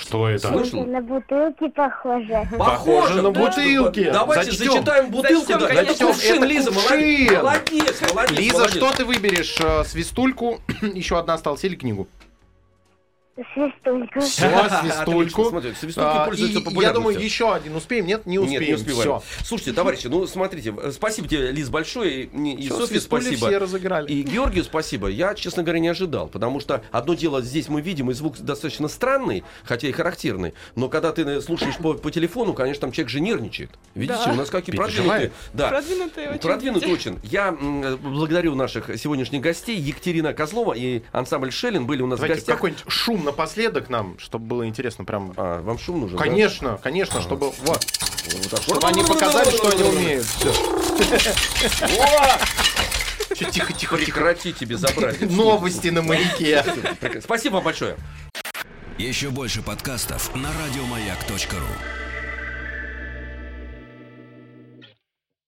Что 0.09 0.27
это? 0.27 0.47
Слышал? 0.47 0.85
На 0.87 1.01
бутылки 1.01 1.67
похоже. 1.69 2.47
Похоже 2.57 3.21
на 3.21 3.29
бутылки. 3.29 4.09
Давайте 4.11 4.51
Зачтем. 4.51 4.71
зачитаем 4.73 5.11
бутылку. 5.11 5.35
Зачтем, 5.45 5.59
да. 5.59 5.67
конечно. 5.67 5.91
Это 5.93 6.05
кувшин, 6.07 6.35
Это 6.37 6.45
Лиза, 6.47 6.71
кувшин. 6.71 6.89
молодец. 6.89 7.31
Молодец, 7.43 8.01
молодец. 8.15 8.39
Лиза, 8.39 8.53
молодец. 8.57 8.75
что 8.75 8.91
ты 8.97 9.05
выберешь? 9.05 9.57
э, 9.59 9.83
Свистульку, 9.83 10.59
еще 10.81 11.19
одна 11.19 11.35
осталась 11.35 11.63
или 11.63 11.75
книгу? 11.75 12.07
Свистулька. 13.53 14.19
Все, 14.21 14.47
Отлично, 14.47 14.81
свистульку. 14.81 15.45
смотри, 15.49 15.73
свистульки 15.73 16.07
А, 16.07 16.25
пользуются 16.25 16.59
и, 16.59 16.81
Я 16.81 16.93
думаю, 16.93 17.19
еще 17.19 17.53
один 17.53 17.75
успеем. 17.75 18.05
Нет, 18.05 18.25
не 18.25 18.39
успеем. 18.39 18.61
Нет, 18.61 18.69
не 18.69 18.75
успеваем. 18.75 19.21
Все. 19.21 19.23
Слушайте, 19.45 19.73
товарищи, 19.73 20.07
ну 20.07 20.27
смотрите, 20.27 20.73
спасибо 20.91 21.27
тебе, 21.27 21.51
Лиз, 21.51 21.69
большое, 21.69 22.23
и, 22.23 22.53
и 22.55 22.69
Софье 22.69 22.99
спасибо. 22.99 23.47
все 23.47 23.57
разыграли. 23.57 24.11
И 24.11 24.23
Георгию 24.23 24.63
спасибо. 24.63 25.07
Я, 25.07 25.35
честно 25.35 25.63
говоря, 25.63 25.79
не 25.79 25.87
ожидал, 25.87 26.27
потому 26.27 26.59
что 26.59 26.83
одно 26.91 27.13
дело 27.13 27.41
здесь 27.41 27.69
мы 27.69 27.81
видим, 27.81 28.09
и 28.11 28.13
звук 28.13 28.37
достаточно 28.39 28.87
странный, 28.87 29.43
хотя 29.63 29.87
и 29.87 29.91
характерный, 29.91 30.53
но 30.75 30.89
когда 30.89 31.11
ты 31.11 31.21
э, 31.23 31.41
слушаешь 31.41 31.77
по, 31.77 31.93
по 31.93 32.11
телефону, 32.11 32.53
конечно, 32.53 32.81
там 32.81 32.91
человек 32.91 33.09
же 33.09 33.19
нервничает. 33.21 33.69
Видите, 33.95 34.19
Да. 34.25 34.31
у 34.31 34.35
нас 34.35 34.49
какие 34.49 34.75
продвинутые. 34.75 35.31
Да. 35.53 35.69
Продвинутые 35.69 36.29
очень. 36.29 36.39
Продвинутый 36.39 36.91
очень. 36.93 37.19
Я 37.23 37.49
м, 37.49 37.97
благодарю 37.97 38.55
наших 38.55 38.97
сегодняшних 38.99 39.41
гостей. 39.41 39.77
Екатерина 39.77 40.33
Козлова 40.33 40.73
и 40.73 41.01
ансамбль 41.11 41.51
Шеллин 41.51 41.85
были 41.85 42.01
у 42.01 42.07
нас 42.07 42.19
в 42.19 42.21
Давайте 42.21 42.41
гостях. 42.41 42.55
какой-нибудь 42.55 42.83
шум 42.87 43.23
напоследок 43.29 43.89
нам, 43.89 44.17
чтобы 44.19 44.45
было 44.45 44.67
интересно 44.67 45.05
прям. 45.05 45.33
А, 45.37 45.61
вам 45.61 45.77
шум 45.77 46.01
нужен? 46.01 46.17
да? 46.17 46.23
Конечно, 46.23 46.79
конечно, 46.81 47.21
чтобы 47.21 47.51
вот, 47.51 47.61
Вот 47.63 48.49
так. 48.49 48.61
чтобы 48.61 48.87
они 48.87 49.03
показали, 49.03 49.49
что 49.49 49.69
они 49.69 49.83
умеют. 49.83 50.25
Тихо, 53.35 53.51
тихо, 53.51 53.73
тихо. 53.73 53.95
Прекратите 53.95 54.65
безобразие. 54.65 55.29
Новости 55.29 55.89
на 55.89 56.01
маяке. 56.01 56.63
Спасибо 57.21 57.61
большое. 57.61 57.95
Еще 58.97 59.29
больше 59.29 59.61
подкастов 59.61 60.35
на 60.35 60.49
радиомаяк.ру. 60.61 62.08